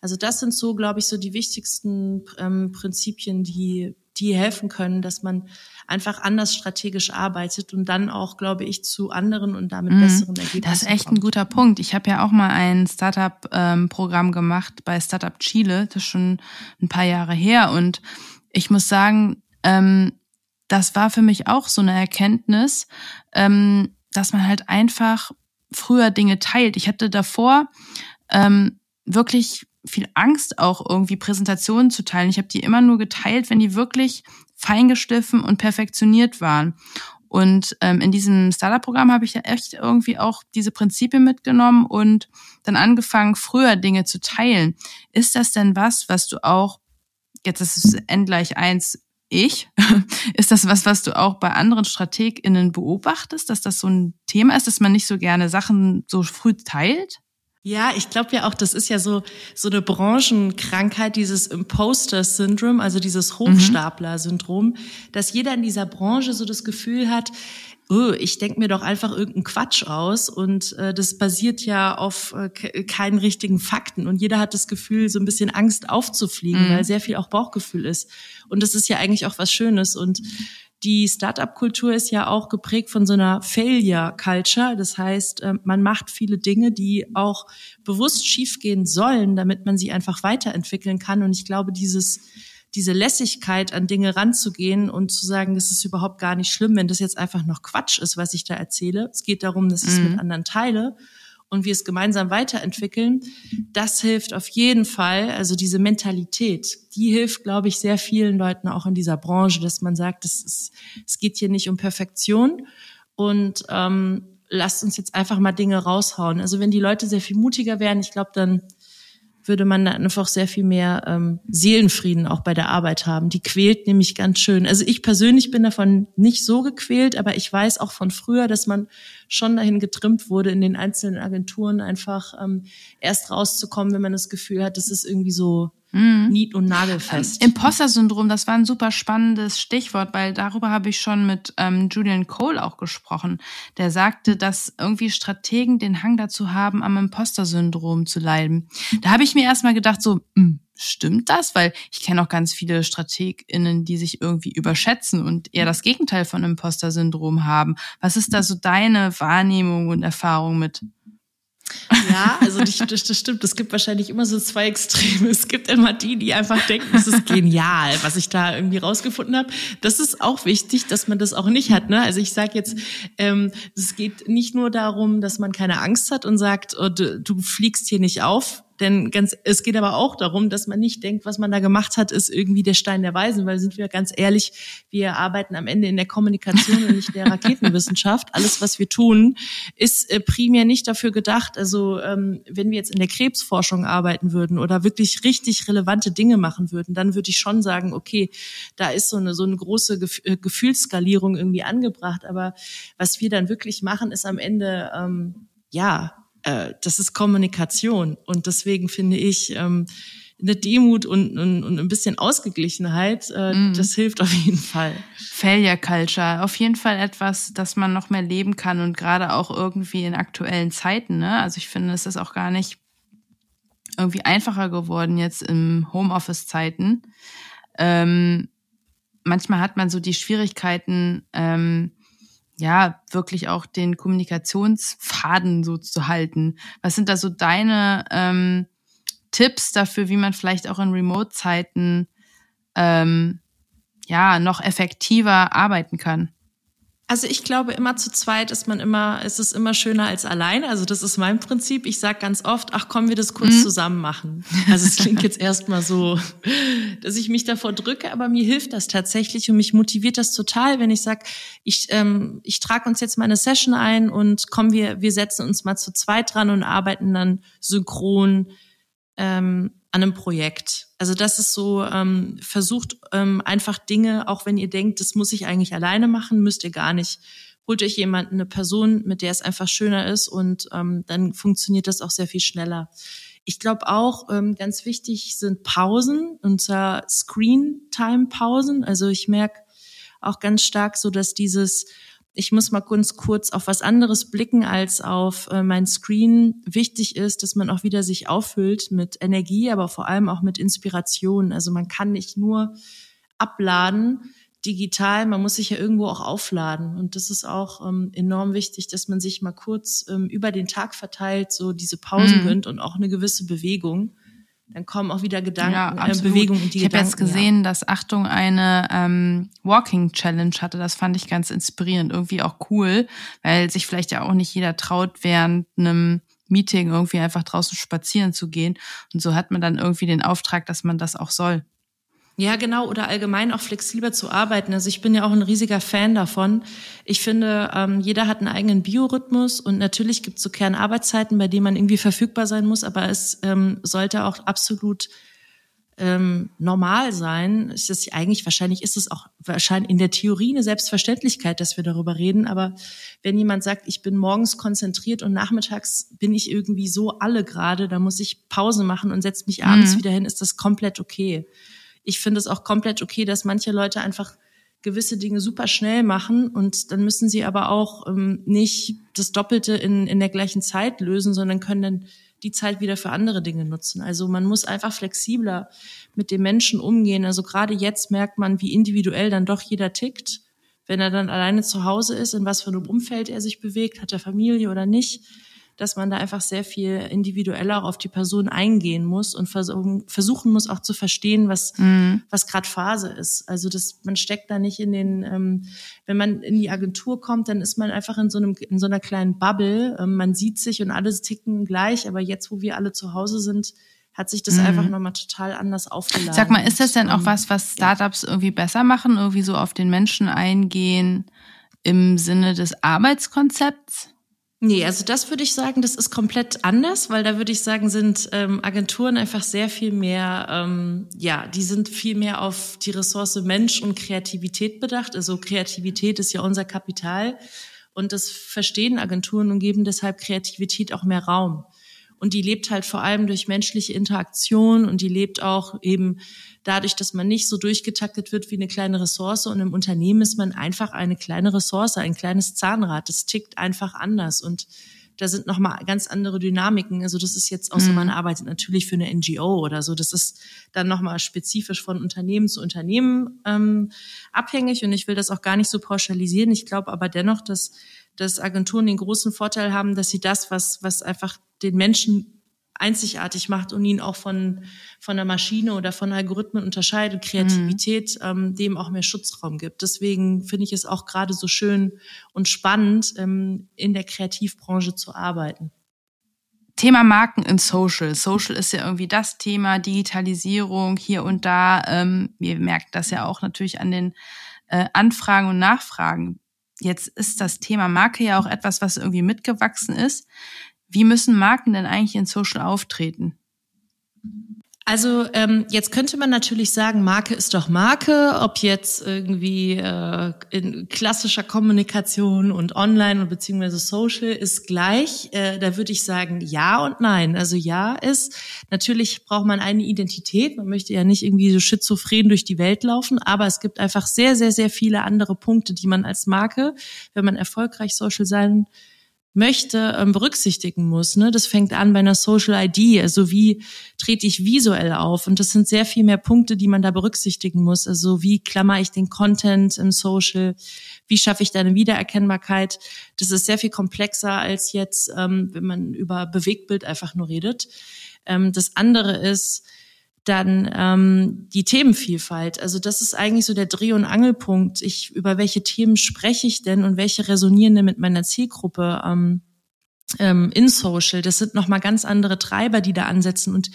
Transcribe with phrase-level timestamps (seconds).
[0.00, 5.02] Also das sind so, glaube ich, so die wichtigsten ähm, Prinzipien, die, die helfen können,
[5.02, 5.48] dass man
[5.86, 10.00] einfach anders strategisch arbeitet und dann auch, glaube ich, zu anderen und damit mhm.
[10.00, 11.18] besseren Ergebnissen Das ist echt kommt.
[11.18, 11.80] ein guter Punkt.
[11.80, 16.40] Ich habe ja auch mal ein Startup-Programm ähm, gemacht bei Startup Chile, das ist schon
[16.80, 18.02] ein paar Jahre her und
[18.52, 20.12] ich muss sagen, ähm,
[20.68, 22.86] das war für mich auch so eine Erkenntnis,
[23.32, 25.32] ähm, dass man halt einfach
[25.72, 26.76] früher Dinge teilt.
[26.76, 27.68] Ich hatte davor
[28.30, 32.30] ähm, wirklich viel Angst, auch irgendwie Präsentationen zu teilen.
[32.30, 36.74] Ich habe die immer nur geteilt, wenn die wirklich feingeschliffen und perfektioniert waren.
[37.28, 42.28] Und ähm, in diesem Startup-Programm habe ich ja echt irgendwie auch diese Prinzipien mitgenommen und
[42.64, 44.74] dann angefangen, früher Dinge zu teilen.
[45.12, 46.80] Ist das denn was, was du auch,
[47.46, 49.70] jetzt ist es N gleich eins, ich,
[50.34, 54.56] ist das was, was du auch bei anderen StrategInnen beobachtest, dass das so ein Thema
[54.56, 57.20] ist, dass man nicht so gerne Sachen so früh teilt?
[57.62, 59.22] Ja, ich glaube ja auch, das ist ja so
[59.54, 63.38] so eine Branchenkrankheit, dieses Imposter-Syndrom, also dieses mhm.
[63.38, 64.76] Hochstapler-Syndrom,
[65.12, 67.30] dass jeder in dieser Branche so das Gefühl hat,
[67.90, 72.32] oh, ich denke mir doch einfach irgendeinen Quatsch aus und äh, das basiert ja auf
[72.34, 72.48] äh,
[72.84, 76.70] keinen richtigen Fakten und jeder hat das Gefühl, so ein bisschen Angst aufzufliegen, mhm.
[76.70, 78.08] weil sehr viel auch Bauchgefühl ist
[78.48, 80.22] und das ist ja eigentlich auch was Schönes und
[80.82, 84.76] die Startup-Kultur ist ja auch geprägt von so einer Failure-Culture.
[84.76, 87.46] Das heißt, ähm, man macht viele Dinge, die auch
[87.84, 91.22] bewusst schiefgehen sollen, damit man sie einfach weiterentwickeln kann.
[91.22, 92.20] Und ich glaube, dieses,
[92.74, 96.88] diese Lässigkeit an Dinge ranzugehen und zu sagen, das ist überhaupt gar nicht schlimm, wenn
[96.88, 99.10] das jetzt einfach noch Quatsch ist, was ich da erzähle.
[99.12, 100.10] Es geht darum, dass ich es mhm.
[100.10, 100.96] mit anderen teile
[101.50, 103.20] und wir es gemeinsam weiterentwickeln,
[103.72, 105.30] das hilft auf jeden Fall.
[105.30, 109.82] Also diese Mentalität, die hilft, glaube ich, sehr vielen Leuten auch in dieser Branche, dass
[109.82, 110.72] man sagt, es, ist,
[111.04, 112.66] es geht hier nicht um Perfektion
[113.16, 116.40] und ähm, lasst uns jetzt einfach mal Dinge raushauen.
[116.40, 118.62] Also wenn die Leute sehr viel mutiger werden, ich glaube, dann
[119.44, 123.28] würde man einfach sehr viel mehr ähm, Seelenfrieden auch bei der Arbeit haben.
[123.28, 124.66] Die quält nämlich ganz schön.
[124.66, 128.66] Also ich persönlich bin davon nicht so gequält, aber ich weiß auch von früher, dass
[128.66, 128.88] man
[129.28, 132.64] schon dahin getrimmt wurde, in den einzelnen Agenturen einfach ähm,
[133.00, 136.28] erst rauszukommen, wenn man das Gefühl hat, das ist irgendwie so Mhm.
[136.30, 137.42] Nied- und nagelfest.
[137.42, 141.88] Ähm, Imposter-Syndrom, das war ein super spannendes Stichwort, weil darüber habe ich schon mit ähm,
[141.90, 143.38] Julian Cole auch gesprochen.
[143.76, 148.68] Der sagte, dass irgendwie Strategen den Hang dazu haben, am Imposter-Syndrom zu leiden.
[149.00, 151.54] Da habe ich mir erstmal gedacht, so, mh, hm, stimmt das?
[151.54, 156.24] Weil ich kenne auch ganz viele StrategInnen, die sich irgendwie überschätzen und eher das Gegenteil
[156.24, 157.76] von Imposter-Syndrom haben.
[158.00, 160.82] Was ist da so deine Wahrnehmung und Erfahrung mit?
[162.10, 163.42] Ja, also das, stimmt.
[163.42, 165.28] Es gibt wahrscheinlich immer so zwei Extreme.
[165.28, 169.36] Es gibt immer die, die einfach denken, das ist genial, was ich da irgendwie rausgefunden
[169.36, 169.48] habe.
[169.80, 171.90] Das ist auch wichtig, dass man das auch nicht hat.
[171.90, 172.00] Ne?
[172.00, 172.76] Also ich sage jetzt,
[173.18, 177.20] ähm, es geht nicht nur darum, dass man keine Angst hat und sagt, oh, du,
[177.20, 181.02] du fliegst hier nicht auf, denn ganz, es geht aber auch darum, dass man nicht
[181.02, 183.88] denkt, was man da gemacht hat, ist irgendwie der Stein der Weisen, weil sind wir
[183.88, 188.28] ganz ehrlich, wir arbeiten am Ende in der Kommunikation und nicht der Raketenwissenschaft.
[188.32, 189.36] Alles, was wir tun,
[189.76, 191.58] ist äh, primär nicht dafür gedacht.
[191.58, 196.38] Also ähm, wenn wir jetzt in der Krebsforschung arbeiten würden oder wirklich richtig relevante Dinge
[196.38, 198.30] machen würden, dann würde ich schon sagen, okay,
[198.76, 202.24] da ist so eine so eine große äh, Gefühlsskalierung irgendwie angebracht.
[202.24, 202.54] Aber
[202.96, 208.16] was wir dann wirklich machen, ist am Ende ähm, ja äh, das ist Kommunikation.
[208.26, 209.86] Und deswegen finde ich, ähm,
[210.42, 213.74] eine Demut und, und, und ein bisschen Ausgeglichenheit, äh, mm.
[213.74, 214.94] das hilft auf jeden Fall.
[215.16, 219.50] Failure Culture, auf jeden Fall etwas, das man noch mehr leben kann und gerade auch
[219.50, 221.18] irgendwie in aktuellen Zeiten.
[221.18, 221.40] Ne?
[221.40, 222.78] Also ich finde, es ist auch gar nicht
[223.98, 227.02] irgendwie einfacher geworden jetzt im Homeoffice-Zeiten.
[227.78, 228.48] Ähm,
[229.24, 231.92] manchmal hat man so die Schwierigkeiten, ähm,
[232.60, 236.58] ja, wirklich auch den Kommunikationsfaden so zu halten.
[236.82, 238.66] Was sind da so deine ähm,
[239.30, 242.08] Tipps dafür, wie man vielleicht auch in Remote-Zeiten
[242.74, 243.40] ähm,
[244.06, 246.30] ja noch effektiver arbeiten kann?
[247.10, 250.68] Also ich glaube, immer zu zweit ist man immer, ist es immer schöner als alleine.
[250.68, 251.84] Also das ist mein Prinzip.
[251.84, 253.62] Ich sage ganz oft, ach komm, wir das kurz mhm.
[253.62, 254.44] zusammen machen.
[254.70, 256.20] Also es klingt jetzt erstmal so,
[257.02, 260.78] dass ich mich davor drücke, aber mir hilft das tatsächlich und mich motiviert das total,
[260.78, 261.24] wenn ich sage,
[261.64, 265.48] ich, ähm, ich trage uns jetzt mal eine Session ein und komm, wir, wir setzen
[265.48, 268.52] uns mal zu zweit dran und arbeiten dann synchron
[269.16, 270.89] ähm, an einem Projekt.
[271.00, 275.32] Also das ist so, ähm, versucht ähm, einfach Dinge, auch wenn ihr denkt, das muss
[275.32, 277.20] ich eigentlich alleine machen, müsst ihr gar nicht.
[277.66, 281.86] Holt euch jemanden, eine Person, mit der es einfach schöner ist und ähm, dann funktioniert
[281.86, 282.90] das auch sehr viel schneller.
[283.46, 288.84] Ich glaube auch, ähm, ganz wichtig sind Pausen, und zwar Screen-Time-Pausen.
[288.84, 289.58] Also ich merke
[290.20, 291.86] auch ganz stark so, dass dieses
[292.32, 296.62] ich muss mal ganz kurz auf was anderes blicken als auf äh, mein Screen.
[296.64, 300.58] Wichtig ist, dass man auch wieder sich auffüllt mit Energie, aber vor allem auch mit
[300.58, 301.52] Inspiration.
[301.52, 302.74] Also man kann nicht nur
[303.38, 304.32] abladen
[304.64, 306.96] digital, man muss sich ja irgendwo auch aufladen.
[306.96, 310.66] Und das ist auch ähm, enorm wichtig, dass man sich mal kurz ähm, über den
[310.66, 312.46] Tag verteilt so diese Pausen mhm.
[312.46, 314.16] gönnt und auch eine gewisse Bewegung
[314.72, 317.62] dann kommen auch wieder Gedanken, ja, äh, Bewegungen in die Ich habe jetzt gesehen, ja.
[317.62, 320.78] dass Achtung eine ähm, Walking Challenge hatte.
[320.78, 323.08] Das fand ich ganz inspirierend, irgendwie auch cool,
[323.42, 328.32] weil sich vielleicht ja auch nicht jeder traut, während einem Meeting irgendwie einfach draußen spazieren
[328.32, 328.78] zu gehen.
[329.12, 331.64] Und so hat man dann irgendwie den Auftrag, dass man das auch soll.
[332.36, 334.72] Ja, genau, oder allgemein auch flexibler zu arbeiten.
[334.72, 336.62] Also ich bin ja auch ein riesiger Fan davon.
[337.04, 341.48] Ich finde, ähm, jeder hat einen eigenen Biorhythmus und natürlich gibt es so Kernarbeitszeiten, bei
[341.48, 345.10] denen man irgendwie verfügbar sein muss, aber es ähm, sollte auch absolut
[345.98, 347.70] ähm, normal sein.
[347.74, 351.84] Es ist eigentlich, wahrscheinlich ist es auch wahrscheinlich in der Theorie eine Selbstverständlichkeit, dass wir
[351.84, 352.46] darüber reden.
[352.46, 352.74] Aber
[353.22, 357.86] wenn jemand sagt, ich bin morgens konzentriert und nachmittags bin ich irgendwie so alle gerade,
[357.86, 359.98] da muss ich Pause machen und setze mich abends mhm.
[359.98, 361.46] wieder hin, ist das komplett okay
[362.02, 364.36] ich finde es auch komplett okay, dass manche Leute einfach
[364.82, 369.74] gewisse Dinge super schnell machen und dann müssen sie aber auch ähm, nicht das Doppelte
[369.74, 372.06] in, in der gleichen Zeit lösen, sondern können dann
[372.42, 374.00] die Zeit wieder für andere Dinge nutzen.
[374.00, 375.68] Also man muss einfach flexibler
[376.14, 377.26] mit den Menschen umgehen.
[377.26, 380.40] Also gerade jetzt merkt man, wie individuell dann doch jeder tickt.
[380.86, 384.00] Wenn er dann alleine zu Hause ist, in was für einem Umfeld er sich bewegt,
[384.00, 385.22] hat er Familie oder nicht
[385.80, 390.04] dass man da einfach sehr viel individueller auch auf die Person eingehen muss und versuchen,
[390.06, 392.22] versuchen muss auch zu verstehen, was, mhm.
[392.28, 393.48] was gerade Phase ist.
[393.48, 395.64] Also das, man steckt da nicht in den, ähm,
[396.04, 398.84] wenn man in die Agentur kommt, dann ist man einfach in so einem, in so
[398.84, 399.96] einer kleinen Bubble.
[399.98, 403.40] Ähm, man sieht sich und alles ticken gleich, aber jetzt, wo wir alle zu Hause
[403.40, 403.72] sind,
[404.12, 404.66] hat sich das mhm.
[404.66, 406.34] einfach nochmal total anders aufgeladen.
[406.34, 409.72] Sag mal, ist das denn auch was, was Startups irgendwie besser machen, irgendwie so auf
[409.72, 411.24] den Menschen eingehen
[411.84, 414.10] im Sinne des Arbeitskonzepts?
[414.62, 417.88] Nee, also das würde ich sagen, das ist komplett anders, weil da würde ich sagen,
[417.88, 422.90] sind ähm, Agenturen einfach sehr viel mehr, ähm, ja, die sind viel mehr auf die
[422.90, 425.16] Ressource Mensch und Kreativität bedacht.
[425.16, 427.38] Also Kreativität ist ja unser Kapital
[427.94, 431.64] und das verstehen Agenturen und geben deshalb Kreativität auch mehr Raum.
[432.20, 436.20] Und die lebt halt vor allem durch menschliche Interaktion und die lebt auch eben
[436.64, 439.46] dadurch, dass man nicht so durchgetaktet wird wie eine kleine Ressource.
[439.46, 443.08] Und im Unternehmen ist man einfach eine kleine Ressource, ein kleines Zahnrad.
[443.08, 444.42] Das tickt einfach anders.
[444.42, 444.66] Und
[445.20, 447.02] da sind nochmal ganz andere Dynamiken.
[447.02, 448.14] Also das ist jetzt auch so, man mhm.
[448.14, 449.94] arbeitet natürlich für eine NGO oder so.
[449.94, 450.40] Das ist
[450.72, 453.92] dann nochmal spezifisch von Unternehmen zu Unternehmen ähm,
[454.32, 456.50] abhängig und ich will das auch gar nicht so pauschalisieren.
[456.50, 457.72] Ich glaube aber dennoch, dass
[458.20, 462.42] dass Agenturen den großen Vorteil haben, dass sie das, was, was einfach den Menschen
[462.74, 464.64] einzigartig macht und ihn auch von,
[465.00, 468.26] von der Maschine oder von Algorithmen unterscheidet, Kreativität, mhm.
[468.26, 469.82] ähm, dem auch mehr Schutzraum gibt.
[469.82, 471.92] Deswegen finde ich es auch gerade so schön
[472.32, 475.70] und spannend, ähm, in der Kreativbranche zu arbeiten.
[476.76, 478.14] Thema Marken in Social.
[478.14, 481.82] Social ist ja irgendwie das Thema, Digitalisierung hier und da.
[481.86, 484.14] Ähm, wir merken das ja auch natürlich an den
[484.68, 486.39] äh, Anfragen und Nachfragen.
[486.80, 490.26] Jetzt ist das Thema Marke ja auch etwas, was irgendwie mitgewachsen ist.
[490.88, 493.38] Wie müssen Marken denn eigentlich in Social auftreten?
[494.90, 500.32] Also ähm, jetzt könnte man natürlich sagen, Marke ist doch Marke, ob jetzt irgendwie äh,
[500.50, 505.28] in klassischer Kommunikation und online und beziehungsweise Social ist gleich.
[505.30, 507.36] Äh, da würde ich sagen, ja und nein.
[507.36, 508.34] Also ja ist,
[508.72, 510.56] natürlich braucht man eine Identität.
[510.56, 514.08] Man möchte ja nicht irgendwie so schizophren durch die Welt laufen, aber es gibt einfach
[514.08, 516.74] sehr, sehr, sehr viele andere Punkte, die man als Marke,
[517.14, 518.66] wenn man erfolgreich Social sein
[519.32, 521.16] möchte, ähm, berücksichtigen muss.
[521.16, 521.30] Ne?
[521.30, 523.62] Das fängt an bei einer Social ID, also wie
[523.96, 525.26] trete ich visuell auf?
[525.26, 527.86] Und das sind sehr viel mehr Punkte, die man da berücksichtigen muss.
[527.86, 530.56] Also wie klammer ich den Content im Social?
[531.06, 532.80] Wie schaffe ich da eine Wiedererkennbarkeit?
[533.18, 537.68] Das ist sehr viel komplexer als jetzt, ähm, wenn man über Bewegtbild einfach nur redet.
[538.26, 539.62] Ähm, das andere ist,
[540.24, 542.60] dann ähm, die Themenvielfalt.
[542.60, 544.82] Also das ist eigentlich so der Dreh- und Angelpunkt.
[544.82, 549.40] Ich, über welche Themen spreche ich denn und welche resonieren denn mit meiner Zielgruppe ähm,
[550.18, 551.22] ähm, in Social?
[551.22, 553.54] Das sind nochmal ganz andere Treiber, die da ansetzen.
[553.54, 553.70] Und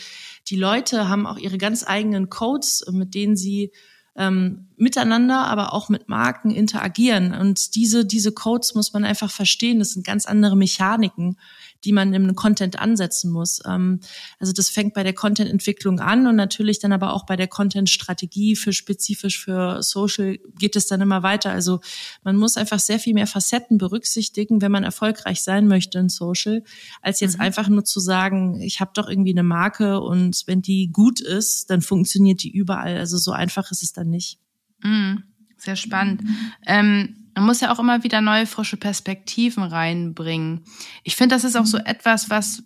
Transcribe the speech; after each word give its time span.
die 0.47 0.55
Leute 0.55 1.09
haben 1.09 1.25
auch 1.25 1.37
ihre 1.37 1.57
ganz 1.57 1.83
eigenen 1.85 2.29
Codes, 2.29 2.85
mit 2.91 3.15
denen 3.15 3.35
sie 3.35 3.71
ähm, 4.15 4.69
miteinander, 4.77 5.47
aber 5.47 5.73
auch 5.73 5.89
mit 5.89 6.07
Marken 6.07 6.51
interagieren. 6.51 7.33
Und 7.33 7.75
diese, 7.75 8.05
diese 8.05 8.31
Codes 8.31 8.75
muss 8.75 8.93
man 8.93 9.03
einfach 9.03 9.31
verstehen. 9.31 9.79
Das 9.79 9.91
sind 9.91 10.05
ganz 10.05 10.25
andere 10.25 10.55
Mechaniken 10.55 11.37
die 11.85 11.93
man 11.93 12.13
im 12.13 12.35
Content 12.35 12.79
ansetzen 12.79 13.31
muss. 13.31 13.61
Ähm, 13.65 13.99
also 14.39 14.51
das 14.51 14.69
fängt 14.69 14.93
bei 14.93 15.03
der 15.03 15.13
Content-Entwicklung 15.13 15.99
an 15.99 16.27
und 16.27 16.35
natürlich 16.35 16.79
dann 16.79 16.91
aber 16.91 17.13
auch 17.13 17.25
bei 17.25 17.35
der 17.35 17.47
Content-Strategie 17.47 18.55
für 18.55 18.73
spezifisch 18.73 19.39
für 19.39 19.83
Social 19.83 20.37
geht 20.57 20.75
es 20.75 20.87
dann 20.87 21.01
immer 21.01 21.23
weiter. 21.23 21.51
Also 21.51 21.79
man 22.23 22.35
muss 22.35 22.57
einfach 22.57 22.79
sehr 22.79 22.99
viel 22.99 23.13
mehr 23.13 23.27
Facetten 23.27 23.77
berücksichtigen, 23.77 24.61
wenn 24.61 24.71
man 24.71 24.83
erfolgreich 24.83 25.43
sein 25.43 25.67
möchte 25.67 25.99
in 25.99 26.09
Social, 26.09 26.63
als 27.01 27.19
jetzt 27.19 27.37
mhm. 27.37 27.41
einfach 27.41 27.69
nur 27.69 27.85
zu 27.85 27.99
sagen, 27.99 28.59
ich 28.61 28.79
habe 28.79 28.91
doch 28.95 29.07
irgendwie 29.07 29.31
eine 29.31 29.43
Marke 29.43 30.01
und 30.01 30.43
wenn 30.47 30.61
die 30.61 30.89
gut 30.91 31.21
ist, 31.21 31.69
dann 31.69 31.81
funktioniert 31.81 32.41
die 32.43 32.51
überall. 32.51 32.97
Also 32.97 33.17
so 33.17 33.31
einfach 33.31 33.69
ist 33.71 33.83
es 33.83 33.93
dann 33.93 34.09
nicht. 34.09 34.39
Mhm. 34.81 35.23
Sehr 35.57 35.75
spannend. 35.75 36.21
Ähm 36.65 37.24
man 37.35 37.45
muss 37.45 37.61
ja 37.61 37.71
auch 37.71 37.79
immer 37.79 38.03
wieder 38.03 38.21
neue, 38.21 38.47
frische 38.47 38.77
Perspektiven 38.77 39.63
reinbringen. 39.63 40.65
Ich 41.03 41.15
finde, 41.15 41.35
das 41.35 41.43
ist 41.43 41.55
auch 41.55 41.65
so 41.65 41.77
mhm. 41.77 41.85
etwas, 41.85 42.29
was, 42.29 42.63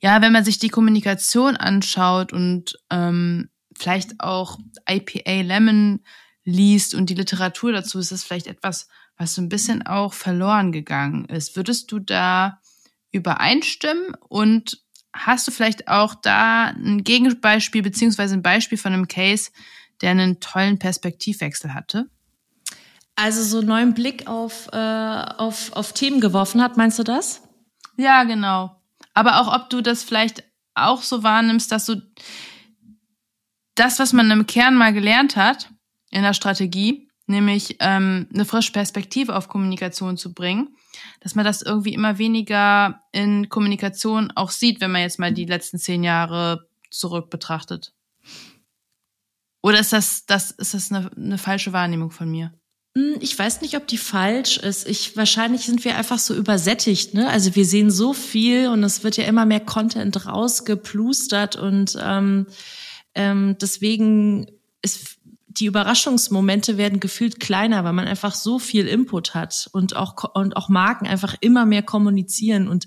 ja, 0.00 0.22
wenn 0.22 0.32
man 0.32 0.44
sich 0.44 0.58
die 0.58 0.68
Kommunikation 0.68 1.56
anschaut 1.56 2.32
und 2.32 2.78
ähm, 2.90 3.50
vielleicht 3.76 4.20
auch 4.20 4.58
IPA 4.88 5.42
Lemon 5.42 6.00
liest 6.44 6.94
und 6.94 7.10
die 7.10 7.14
Literatur 7.14 7.72
dazu, 7.72 7.98
ist 7.98 8.12
das 8.12 8.24
vielleicht 8.24 8.46
etwas, 8.46 8.88
was 9.16 9.34
so 9.34 9.42
ein 9.42 9.48
bisschen 9.48 9.84
auch 9.84 10.14
verloren 10.14 10.72
gegangen 10.72 11.24
ist. 11.26 11.56
Würdest 11.56 11.90
du 11.90 11.98
da 11.98 12.60
übereinstimmen 13.10 14.14
und 14.28 14.80
hast 15.12 15.46
du 15.48 15.50
vielleicht 15.50 15.88
auch 15.88 16.14
da 16.14 16.66
ein 16.66 17.02
Gegenbeispiel 17.02 17.82
beziehungsweise 17.82 18.34
ein 18.34 18.42
Beispiel 18.42 18.78
von 18.78 18.92
einem 18.92 19.08
Case, 19.08 19.50
der 20.00 20.12
einen 20.12 20.38
tollen 20.38 20.78
Perspektivwechsel 20.78 21.74
hatte? 21.74 22.08
Also 23.20 23.42
so 23.42 23.58
einen 23.58 23.66
neuen 23.66 23.94
Blick 23.94 24.28
auf, 24.28 24.68
äh, 24.72 24.76
auf, 24.76 25.72
auf 25.72 25.92
Themen 25.92 26.20
geworfen 26.20 26.62
hat, 26.62 26.76
meinst 26.76 27.00
du 27.00 27.02
das? 27.02 27.42
Ja, 27.96 28.22
genau. 28.22 28.80
Aber 29.12 29.40
auch 29.40 29.52
ob 29.52 29.70
du 29.70 29.80
das 29.80 30.04
vielleicht 30.04 30.44
auch 30.76 31.02
so 31.02 31.24
wahrnimmst, 31.24 31.72
dass 31.72 31.86
du 31.86 32.00
das, 33.74 33.98
was 33.98 34.12
man 34.12 34.30
im 34.30 34.46
Kern 34.46 34.76
mal 34.76 34.92
gelernt 34.92 35.34
hat 35.34 35.68
in 36.10 36.22
der 36.22 36.32
Strategie, 36.32 37.08
nämlich 37.26 37.78
ähm, 37.80 38.28
eine 38.32 38.44
frische 38.44 38.70
Perspektive 38.70 39.34
auf 39.34 39.48
Kommunikation 39.48 40.16
zu 40.16 40.32
bringen, 40.32 40.76
dass 41.18 41.34
man 41.34 41.44
das 41.44 41.62
irgendwie 41.62 41.94
immer 41.94 42.18
weniger 42.18 43.02
in 43.10 43.48
Kommunikation 43.48 44.30
auch 44.36 44.52
sieht, 44.52 44.80
wenn 44.80 44.92
man 44.92 45.02
jetzt 45.02 45.18
mal 45.18 45.34
die 45.34 45.46
letzten 45.46 45.80
zehn 45.80 46.04
Jahre 46.04 46.68
zurück 46.88 47.30
betrachtet. 47.30 47.92
Oder 49.60 49.80
ist 49.80 49.92
das, 49.92 50.24
das, 50.24 50.52
ist 50.52 50.74
das 50.74 50.92
eine, 50.92 51.10
eine 51.16 51.38
falsche 51.38 51.72
Wahrnehmung 51.72 52.12
von 52.12 52.30
mir? 52.30 52.52
Hm, 52.98 53.14
ich 53.20 53.38
weiß 53.38 53.60
nicht, 53.60 53.76
ob 53.76 53.86
die 53.86 53.96
falsch 53.96 54.56
ist. 54.56 54.88
Ich, 54.88 55.16
wahrscheinlich 55.16 55.66
sind 55.66 55.84
wir 55.84 55.96
einfach 55.96 56.18
so 56.18 56.34
übersättigt, 56.34 57.14
ne? 57.14 57.28
Also 57.28 57.54
wir 57.54 57.64
sehen 57.64 57.92
so 57.92 58.12
viel 58.12 58.66
und 58.66 58.82
es 58.82 59.04
wird 59.04 59.16
ja 59.16 59.24
immer 59.24 59.46
mehr 59.46 59.60
Content 59.60 60.26
rausgeplustert 60.26 61.54
und 61.54 61.96
ähm, 62.02 62.46
ähm, 63.14 63.56
deswegen 63.60 64.50
ist 64.82 65.18
die 65.46 65.66
Überraschungsmomente 65.66 66.76
werden 66.76 66.98
gefühlt 66.98 67.38
kleiner, 67.38 67.84
weil 67.84 67.92
man 67.92 68.08
einfach 68.08 68.34
so 68.34 68.58
viel 68.58 68.88
Input 68.88 69.32
hat 69.32 69.68
und 69.72 69.94
auch 69.94 70.34
und 70.34 70.56
auch 70.56 70.68
Marken 70.68 71.06
einfach 71.06 71.36
immer 71.40 71.66
mehr 71.66 71.84
kommunizieren 71.84 72.66
und 72.66 72.86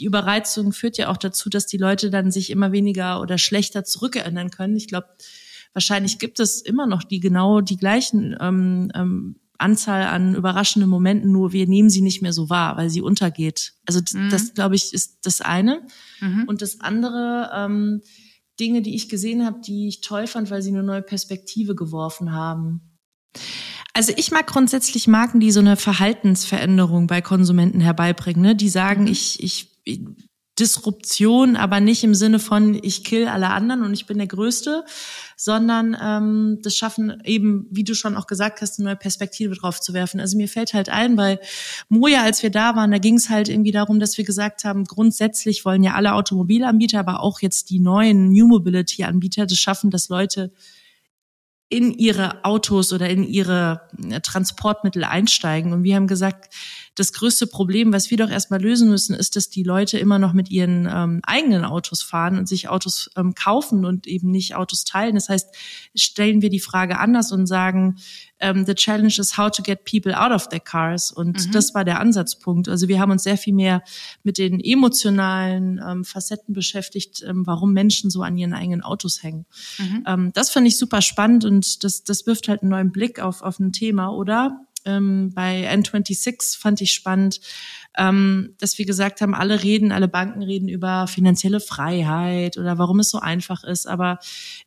die 0.00 0.06
Überreizung 0.06 0.72
führt 0.72 0.98
ja 0.98 1.08
auch 1.08 1.16
dazu, 1.16 1.48
dass 1.48 1.66
die 1.66 1.78
Leute 1.78 2.10
dann 2.10 2.32
sich 2.32 2.50
immer 2.50 2.72
weniger 2.72 3.20
oder 3.20 3.38
schlechter 3.38 3.84
zurückerinnern 3.84 4.50
können. 4.50 4.76
Ich 4.76 4.88
glaube, 4.88 5.06
wahrscheinlich 5.72 6.18
gibt 6.18 6.40
es 6.40 6.60
immer 6.62 6.88
noch 6.88 7.04
die 7.04 7.20
genau 7.20 7.60
die 7.60 7.76
gleichen 7.76 8.36
ähm, 8.40 8.90
ähm, 8.96 9.36
Anzahl 9.62 10.04
an 10.04 10.34
überraschenden 10.34 10.90
Momenten, 10.90 11.32
nur 11.32 11.52
wir 11.52 11.66
nehmen 11.66 11.90
sie 11.90 12.02
nicht 12.02 12.20
mehr 12.20 12.32
so 12.32 12.50
wahr, 12.50 12.76
weil 12.76 12.90
sie 12.90 13.00
untergeht. 13.00 13.72
Also 13.86 14.00
mhm. 14.12 14.28
das, 14.30 14.54
glaube 14.54 14.74
ich, 14.74 14.92
ist 14.92 15.24
das 15.24 15.40
eine. 15.40 15.86
Mhm. 16.20 16.44
Und 16.46 16.60
das 16.60 16.80
andere, 16.80 17.50
ähm, 17.54 18.02
Dinge, 18.60 18.82
die 18.82 18.94
ich 18.94 19.08
gesehen 19.08 19.44
habe, 19.44 19.60
die 19.60 19.88
ich 19.88 20.00
toll 20.00 20.26
fand, 20.26 20.50
weil 20.50 20.62
sie 20.62 20.70
eine 20.70 20.82
neue 20.82 21.02
Perspektive 21.02 21.74
geworfen 21.74 22.32
haben. 22.32 22.80
Also 23.94 24.12
ich 24.16 24.30
mag 24.30 24.46
grundsätzlich 24.46 25.06
Marken, 25.06 25.40
die 25.40 25.50
so 25.50 25.60
eine 25.60 25.76
Verhaltensveränderung 25.76 27.06
bei 27.06 27.20
Konsumenten 27.20 27.80
herbeibringen, 27.80 28.42
ne? 28.42 28.56
die 28.56 28.68
sagen, 28.68 29.02
mhm. 29.02 29.08
ich, 29.08 29.42
ich 29.42 29.68
Disruption, 30.58 31.56
aber 31.56 31.80
nicht 31.80 32.04
im 32.04 32.14
Sinne 32.14 32.38
von 32.38 32.78
ich 32.82 33.04
kill 33.04 33.26
alle 33.26 33.48
anderen 33.48 33.82
und 33.84 33.94
ich 33.94 34.04
bin 34.06 34.18
der 34.18 34.26
Größte, 34.26 34.84
sondern 35.34 35.96
ähm, 36.00 36.58
das 36.62 36.76
schaffen 36.76 37.22
eben, 37.24 37.66
wie 37.70 37.84
du 37.84 37.94
schon 37.94 38.16
auch 38.16 38.26
gesagt 38.26 38.60
hast, 38.60 38.78
eine 38.78 38.88
neue 38.88 38.96
Perspektive 38.96 39.54
drauf 39.54 39.80
zu 39.80 39.94
werfen. 39.94 40.20
Also 40.20 40.36
mir 40.36 40.48
fällt 40.48 40.74
halt 40.74 40.90
ein, 40.90 41.16
bei 41.16 41.38
Moja, 41.88 42.22
als 42.22 42.42
wir 42.42 42.50
da 42.50 42.76
waren, 42.76 42.90
da 42.90 42.98
ging 42.98 43.14
es 43.14 43.30
halt 43.30 43.48
irgendwie 43.48 43.72
darum, 43.72 43.98
dass 43.98 44.18
wir 44.18 44.24
gesagt 44.24 44.64
haben, 44.64 44.84
grundsätzlich 44.84 45.64
wollen 45.64 45.82
ja 45.82 45.94
alle 45.94 46.12
Automobilanbieter, 46.12 47.00
aber 47.00 47.20
auch 47.22 47.40
jetzt 47.40 47.70
die 47.70 47.80
neuen 47.80 48.30
New 48.30 48.46
Mobility 48.46 49.04
Anbieter 49.04 49.46
das 49.46 49.58
schaffen, 49.58 49.90
dass 49.90 50.10
Leute 50.10 50.52
in 51.72 51.90
ihre 51.90 52.44
Autos 52.44 52.92
oder 52.92 53.08
in 53.08 53.24
ihre 53.24 53.88
äh, 54.10 54.20
Transportmittel 54.20 55.04
einsteigen. 55.04 55.72
Und 55.72 55.84
wir 55.84 55.96
haben 55.96 56.06
gesagt, 56.06 56.54
das 56.96 57.14
größte 57.14 57.46
Problem, 57.46 57.94
was 57.94 58.10
wir 58.10 58.18
doch 58.18 58.28
erstmal 58.28 58.60
lösen 58.60 58.90
müssen, 58.90 59.14
ist, 59.14 59.36
dass 59.36 59.48
die 59.48 59.62
Leute 59.62 59.98
immer 59.98 60.18
noch 60.18 60.34
mit 60.34 60.50
ihren 60.50 60.86
ähm, 60.86 61.20
eigenen 61.22 61.64
Autos 61.64 62.02
fahren 62.02 62.36
und 62.36 62.46
sich 62.46 62.68
Autos 62.68 63.10
ähm, 63.16 63.34
kaufen 63.34 63.86
und 63.86 64.06
eben 64.06 64.30
nicht 64.30 64.54
Autos 64.54 64.84
teilen. 64.84 65.14
Das 65.14 65.30
heißt, 65.30 65.48
stellen 65.94 66.42
wir 66.42 66.50
die 66.50 66.60
Frage 66.60 66.98
anders 66.98 67.32
und 67.32 67.46
sagen, 67.46 67.96
ähm, 68.42 68.66
the 68.66 68.74
challenge 68.74 69.18
is 69.18 69.38
how 69.38 69.50
to 69.50 69.62
get 69.62 69.84
people 69.84 70.14
out 70.14 70.32
of 70.32 70.48
their 70.48 70.60
cars. 70.60 71.10
Und 71.10 71.46
mhm. 71.46 71.52
das 71.52 71.74
war 71.74 71.84
der 71.84 72.00
Ansatzpunkt. 72.00 72.68
Also 72.68 72.88
wir 72.88 73.00
haben 73.00 73.10
uns 73.10 73.22
sehr 73.22 73.38
viel 73.38 73.54
mehr 73.54 73.82
mit 74.22 74.36
den 74.36 74.60
emotionalen 74.60 75.80
ähm, 75.86 76.04
Facetten 76.04 76.52
beschäftigt, 76.52 77.24
ähm, 77.26 77.46
warum 77.46 77.72
Menschen 77.72 78.10
so 78.10 78.22
an 78.22 78.36
ihren 78.36 78.52
eigenen 78.52 78.82
Autos 78.82 79.22
hängen. 79.22 79.46
Mhm. 79.78 80.04
Ähm, 80.06 80.30
das 80.34 80.50
finde 80.50 80.68
ich 80.68 80.76
super 80.76 81.00
spannend 81.00 81.44
und 81.44 81.84
das, 81.84 82.04
das 82.04 82.26
wirft 82.26 82.48
halt 82.48 82.62
einen 82.62 82.70
neuen 82.70 82.92
Blick 82.92 83.20
auf, 83.20 83.42
auf 83.42 83.58
ein 83.60 83.72
Thema. 83.72 84.08
Oder 84.08 84.66
ähm, 84.84 85.32
bei 85.34 85.72
N26 85.72 86.58
fand 86.58 86.80
ich 86.80 86.92
spannend, 86.92 87.40
ähm, 87.96 88.54
dass 88.58 88.78
wir 88.78 88.86
gesagt 88.86 89.20
haben, 89.20 89.34
alle 89.34 89.62
reden, 89.62 89.92
alle 89.92 90.08
Banken 90.08 90.42
reden 90.42 90.68
über 90.68 91.06
finanzielle 91.06 91.60
Freiheit 91.60 92.56
oder 92.56 92.78
warum 92.78 93.00
es 93.00 93.10
so 93.10 93.18
einfach 93.18 93.64
ist. 93.64 93.86
Aber 93.86 94.18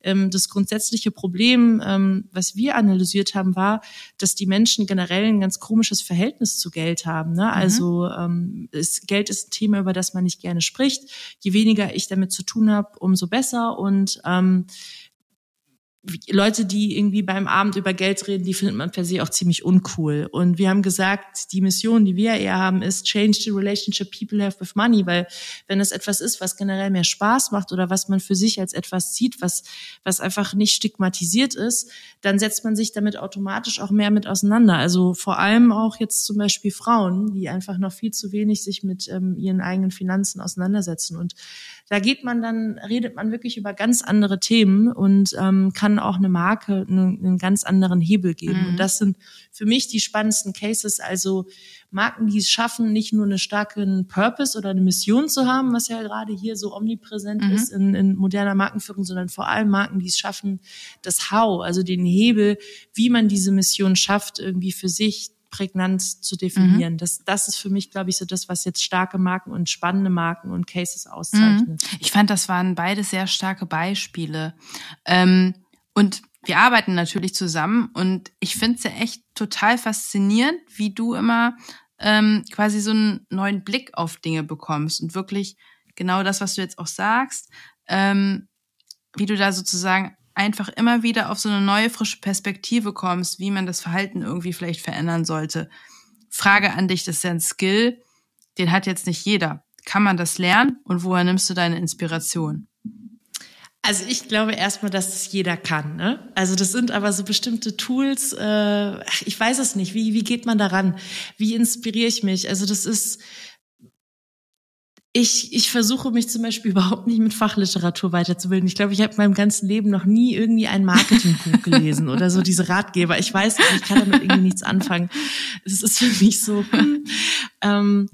ähm, 0.01 0.29
das 0.29 0.49
grundsätzliche 0.49 1.11
Problem, 1.11 1.81
ähm, 1.83 2.29
was 2.31 2.55
wir 2.55 2.75
analysiert 2.75 3.33
haben, 3.33 3.55
war, 3.55 3.81
dass 4.17 4.35
die 4.35 4.45
Menschen 4.45 4.85
generell 4.85 5.25
ein 5.25 5.39
ganz 5.39 5.59
komisches 5.59 6.01
Verhältnis 6.01 6.59
zu 6.59 6.69
Geld 6.69 7.05
haben. 7.05 7.33
Ne? 7.33 7.45
Mhm. 7.45 7.49
Also 7.49 8.09
ähm, 8.09 8.69
ist, 8.71 9.07
Geld 9.07 9.29
ist 9.29 9.47
ein 9.47 9.51
Thema, 9.51 9.79
über 9.79 9.93
das 9.93 10.13
man 10.13 10.23
nicht 10.23 10.41
gerne 10.41 10.61
spricht. 10.61 11.03
Je 11.39 11.53
weniger 11.53 11.95
ich 11.95 12.07
damit 12.07 12.31
zu 12.31 12.43
tun 12.43 12.69
habe, 12.69 12.99
umso 12.99 13.27
besser. 13.27 13.79
Und 13.79 14.21
ähm, 14.25 14.65
Leute, 16.29 16.65
die 16.65 16.97
irgendwie 16.97 17.23
beim 17.23 17.47
Abend 17.47 17.75
über 17.75 17.93
Geld 17.93 18.27
reden, 18.27 18.43
die 18.43 18.53
findet 18.53 18.75
man 18.75 18.91
per 18.91 19.05
se 19.05 19.23
auch 19.23 19.29
ziemlich 19.29 19.65
uncool. 19.65 20.27
Und 20.31 20.57
wir 20.57 20.69
haben 20.69 20.81
gesagt, 20.81 21.51
die 21.51 21.61
Mission, 21.61 22.05
die 22.05 22.15
wir 22.15 22.33
eher 22.33 22.57
haben, 22.57 22.81
ist 22.81 23.05
change 23.05 23.39
the 23.41 23.49
relationship 23.51 24.11
people 24.11 24.43
have 24.43 24.59
with 24.59 24.75
money, 24.75 25.05
weil 25.05 25.27
wenn 25.67 25.79
es 25.79 25.91
etwas 25.91 26.21
ist, 26.21 26.41
was 26.41 26.57
generell 26.57 26.91
mehr 26.91 27.03
Spaß 27.03 27.51
macht 27.51 27.71
oder 27.71 27.89
was 27.89 28.07
man 28.07 28.19
für 28.19 28.35
sich 28.35 28.59
als 28.59 28.73
etwas 28.73 29.15
sieht, 29.15 29.41
was, 29.41 29.63
was 30.03 30.19
einfach 30.19 30.53
nicht 30.53 30.73
stigmatisiert 30.73 31.55
ist, 31.55 31.89
dann 32.21 32.39
setzt 32.39 32.63
man 32.63 32.75
sich 32.75 32.91
damit 32.91 33.17
automatisch 33.17 33.79
auch 33.79 33.91
mehr 33.91 34.11
mit 34.11 34.27
auseinander. 34.27 34.75
Also 34.75 35.13
vor 35.13 35.39
allem 35.39 35.71
auch 35.71 35.99
jetzt 35.99 36.25
zum 36.25 36.37
Beispiel 36.37 36.71
Frauen, 36.71 37.33
die 37.33 37.49
einfach 37.49 37.77
noch 37.77 37.93
viel 37.93 38.11
zu 38.11 38.31
wenig 38.31 38.63
sich 38.63 38.83
mit 38.83 39.07
ähm, 39.07 39.37
ihren 39.37 39.61
eigenen 39.61 39.91
Finanzen 39.91 40.41
auseinandersetzen. 40.41 41.17
Und 41.17 41.35
da 41.87 41.99
geht 41.99 42.23
man 42.23 42.41
dann, 42.41 42.79
redet 42.79 43.15
man 43.15 43.31
wirklich 43.31 43.57
über 43.57 43.73
ganz 43.73 44.01
andere 44.01 44.39
Themen 44.39 44.91
und 44.91 45.35
ähm, 45.39 45.71
kann 45.73 45.99
auch 45.99 46.15
eine 46.15 46.29
Marke 46.29 46.85
einen, 46.89 47.23
einen 47.23 47.37
ganz 47.37 47.63
anderen 47.63 48.01
Hebel 48.01 48.33
geben. 48.33 48.61
Mhm. 48.61 48.67
Und 48.69 48.77
das 48.77 48.97
sind 48.97 49.17
für 49.51 49.65
mich 49.65 49.87
die 49.87 49.99
spannendsten 49.99 50.53
Cases. 50.53 50.99
Also 50.99 51.45
Marken, 51.91 52.25
die 52.27 52.39
es 52.39 52.49
schaffen, 52.49 52.91
nicht 52.91 53.13
nur 53.13 53.25
eine 53.25 53.37
starken 53.37 54.07
Purpose 54.07 54.57
oder 54.57 54.71
eine 54.71 54.81
Mission 54.81 55.29
zu 55.29 55.45
haben, 55.45 55.73
was 55.73 55.87
ja 55.87 56.01
gerade 56.01 56.33
hier 56.33 56.55
so 56.55 56.75
omnipräsent 56.75 57.43
mhm. 57.43 57.51
ist 57.51 57.71
in, 57.71 57.93
in 57.93 58.15
moderner 58.15 58.55
Markenführung, 58.55 59.03
sondern 59.03 59.29
vor 59.29 59.47
allem 59.47 59.69
Marken, 59.69 59.99
die 59.99 60.07
es 60.07 60.17
schaffen, 60.17 60.61
das 61.03 61.29
How, 61.29 61.63
also 61.63 61.83
den 61.83 62.03
Hebel, 62.03 62.57
wie 62.95 63.11
man 63.11 63.27
diese 63.27 63.51
Mission 63.51 63.95
schafft, 63.95 64.39
irgendwie 64.39 64.71
für 64.71 64.89
sich 64.89 65.34
prägnant 65.49 66.01
zu 66.01 66.35
definieren. 66.35 66.93
Mhm. 66.93 66.97
Das, 66.97 67.19
das 67.25 67.47
ist 67.47 67.57
für 67.57 67.69
mich, 67.69 67.91
glaube 67.91 68.09
ich, 68.09 68.17
so 68.17 68.25
das, 68.25 68.49
was 68.49 68.65
jetzt 68.65 68.83
starke 68.83 69.17
Marken 69.17 69.51
und 69.51 69.69
spannende 69.69 70.09
Marken 70.09 70.51
und 70.51 70.67
Cases 70.67 71.07
auszeichnet. 71.07 71.67
Mhm. 71.67 71.77
Ich 71.99 72.11
fand, 72.11 72.29
das 72.29 72.49
waren 72.49 72.75
beide 72.75 73.03
sehr 73.03 73.27
starke 73.27 73.65
Beispiele. 73.65 74.55
Ähm, 75.05 75.55
und 75.93 76.21
wir 76.43 76.59
arbeiten 76.59 76.93
natürlich 76.93 77.33
zusammen 77.33 77.89
und 77.93 78.31
ich 78.39 78.55
finde 78.55 78.77
es 78.77 78.83
ja 78.83 78.91
echt 78.91 79.23
total 79.33 79.77
faszinierend, 79.77 80.59
wie 80.75 80.93
du 80.93 81.15
immer 81.15 81.55
ähm, 81.99 82.43
quasi 82.51 82.81
so 82.81 82.91
einen 82.91 83.25
neuen 83.29 83.63
Blick 83.63 83.91
auf 83.93 84.17
Dinge 84.17 84.43
bekommst 84.43 85.01
und 85.01 85.15
wirklich 85.15 85.57
genau 85.95 86.23
das, 86.23 86.41
was 86.41 86.55
du 86.55 86.61
jetzt 86.61 86.77
auch 86.77 86.87
sagst, 86.87 87.49
ähm, 87.87 88.47
wie 89.15 89.25
du 89.25 89.35
da 89.35 89.51
sozusagen 89.51 90.15
einfach 90.35 90.69
immer 90.69 91.01
wieder 91.01 91.31
auf 91.31 91.39
so 91.39 91.49
eine 91.49 91.61
neue, 91.61 91.89
frische 91.89 92.19
Perspektive 92.19 92.93
kommst, 92.93 93.39
wie 93.39 93.51
man 93.51 93.65
das 93.65 93.81
Verhalten 93.81 94.21
irgendwie 94.21 94.53
vielleicht 94.53 94.81
verändern 94.81 95.25
sollte. 95.25 95.69
Frage 96.29 96.73
an 96.73 96.87
dich, 96.87 97.05
das 97.05 97.17
ist 97.17 97.23
ja 97.23 97.31
ein 97.31 97.39
Skill, 97.39 98.01
den 98.57 98.71
hat 98.71 98.85
jetzt 98.85 99.07
nicht 99.07 99.25
jeder. 99.25 99.63
Kann 99.85 100.03
man 100.03 100.17
das 100.17 100.37
lernen 100.37 100.77
und 100.83 101.03
woher 101.03 101.23
nimmst 101.23 101.49
du 101.49 101.53
deine 101.53 101.77
Inspiration? 101.77 102.67
Also 103.81 104.05
ich 104.07 104.27
glaube 104.27 104.53
erstmal, 104.53 104.89
dass 104.89 105.11
das 105.11 105.31
jeder 105.31 105.57
kann. 105.57 105.95
Ne? 105.95 106.31
Also 106.33 106.55
das 106.55 106.71
sind 106.71 106.89
aber 106.89 107.13
so 107.13 107.23
bestimmte 107.23 107.77
Tools. 107.77 108.33
Äh, 108.33 108.99
ich 109.25 109.39
weiß 109.39 109.59
es 109.59 109.75
nicht. 109.75 109.93
Wie 109.93 110.15
wie 110.15 110.23
geht 110.23 110.47
man 110.47 110.57
daran? 110.57 110.97
Wie 111.37 111.53
inspiriere 111.53 112.07
ich 112.07 112.23
mich? 112.23 112.49
Also 112.49 112.65
das 112.65 112.87
ist 112.87 113.21
ich, 115.17 115.53
ich 115.53 115.71
versuche 115.71 116.11
mich 116.11 116.27
zum 116.27 116.41
Beispiel 116.41 116.71
überhaupt 116.71 117.07
nicht 117.07 117.19
mit 117.19 117.33
Fachliteratur 117.33 118.11
weiterzubilden. 118.11 118.67
Ich 118.67 118.75
glaube, 118.75 118.91
ich 118.91 118.99
habe 118.99 119.13
in 119.13 119.17
meinem 119.17 119.33
ganzen 119.33 119.67
Leben 119.67 119.89
noch 119.89 120.03
nie 120.03 120.35
irgendwie 120.35 120.67
ein 120.67 120.83
Marketingbuch 120.83 121.61
gelesen 121.63 122.09
oder 122.09 122.29
so 122.29 122.41
diese 122.41 122.67
Ratgeber. 122.67 123.17
Ich 123.17 123.33
weiß 123.33 123.57
ich 123.75 123.81
kann 123.83 123.99
damit 123.99 124.21
irgendwie 124.21 124.41
nichts 124.41 124.61
anfangen. 124.61 125.09
Es 125.63 125.81
ist 125.81 125.99
für 125.99 126.23
mich 126.23 126.41
so. 126.41 126.65
Hm, 126.69 127.05
ähm, 127.61 128.09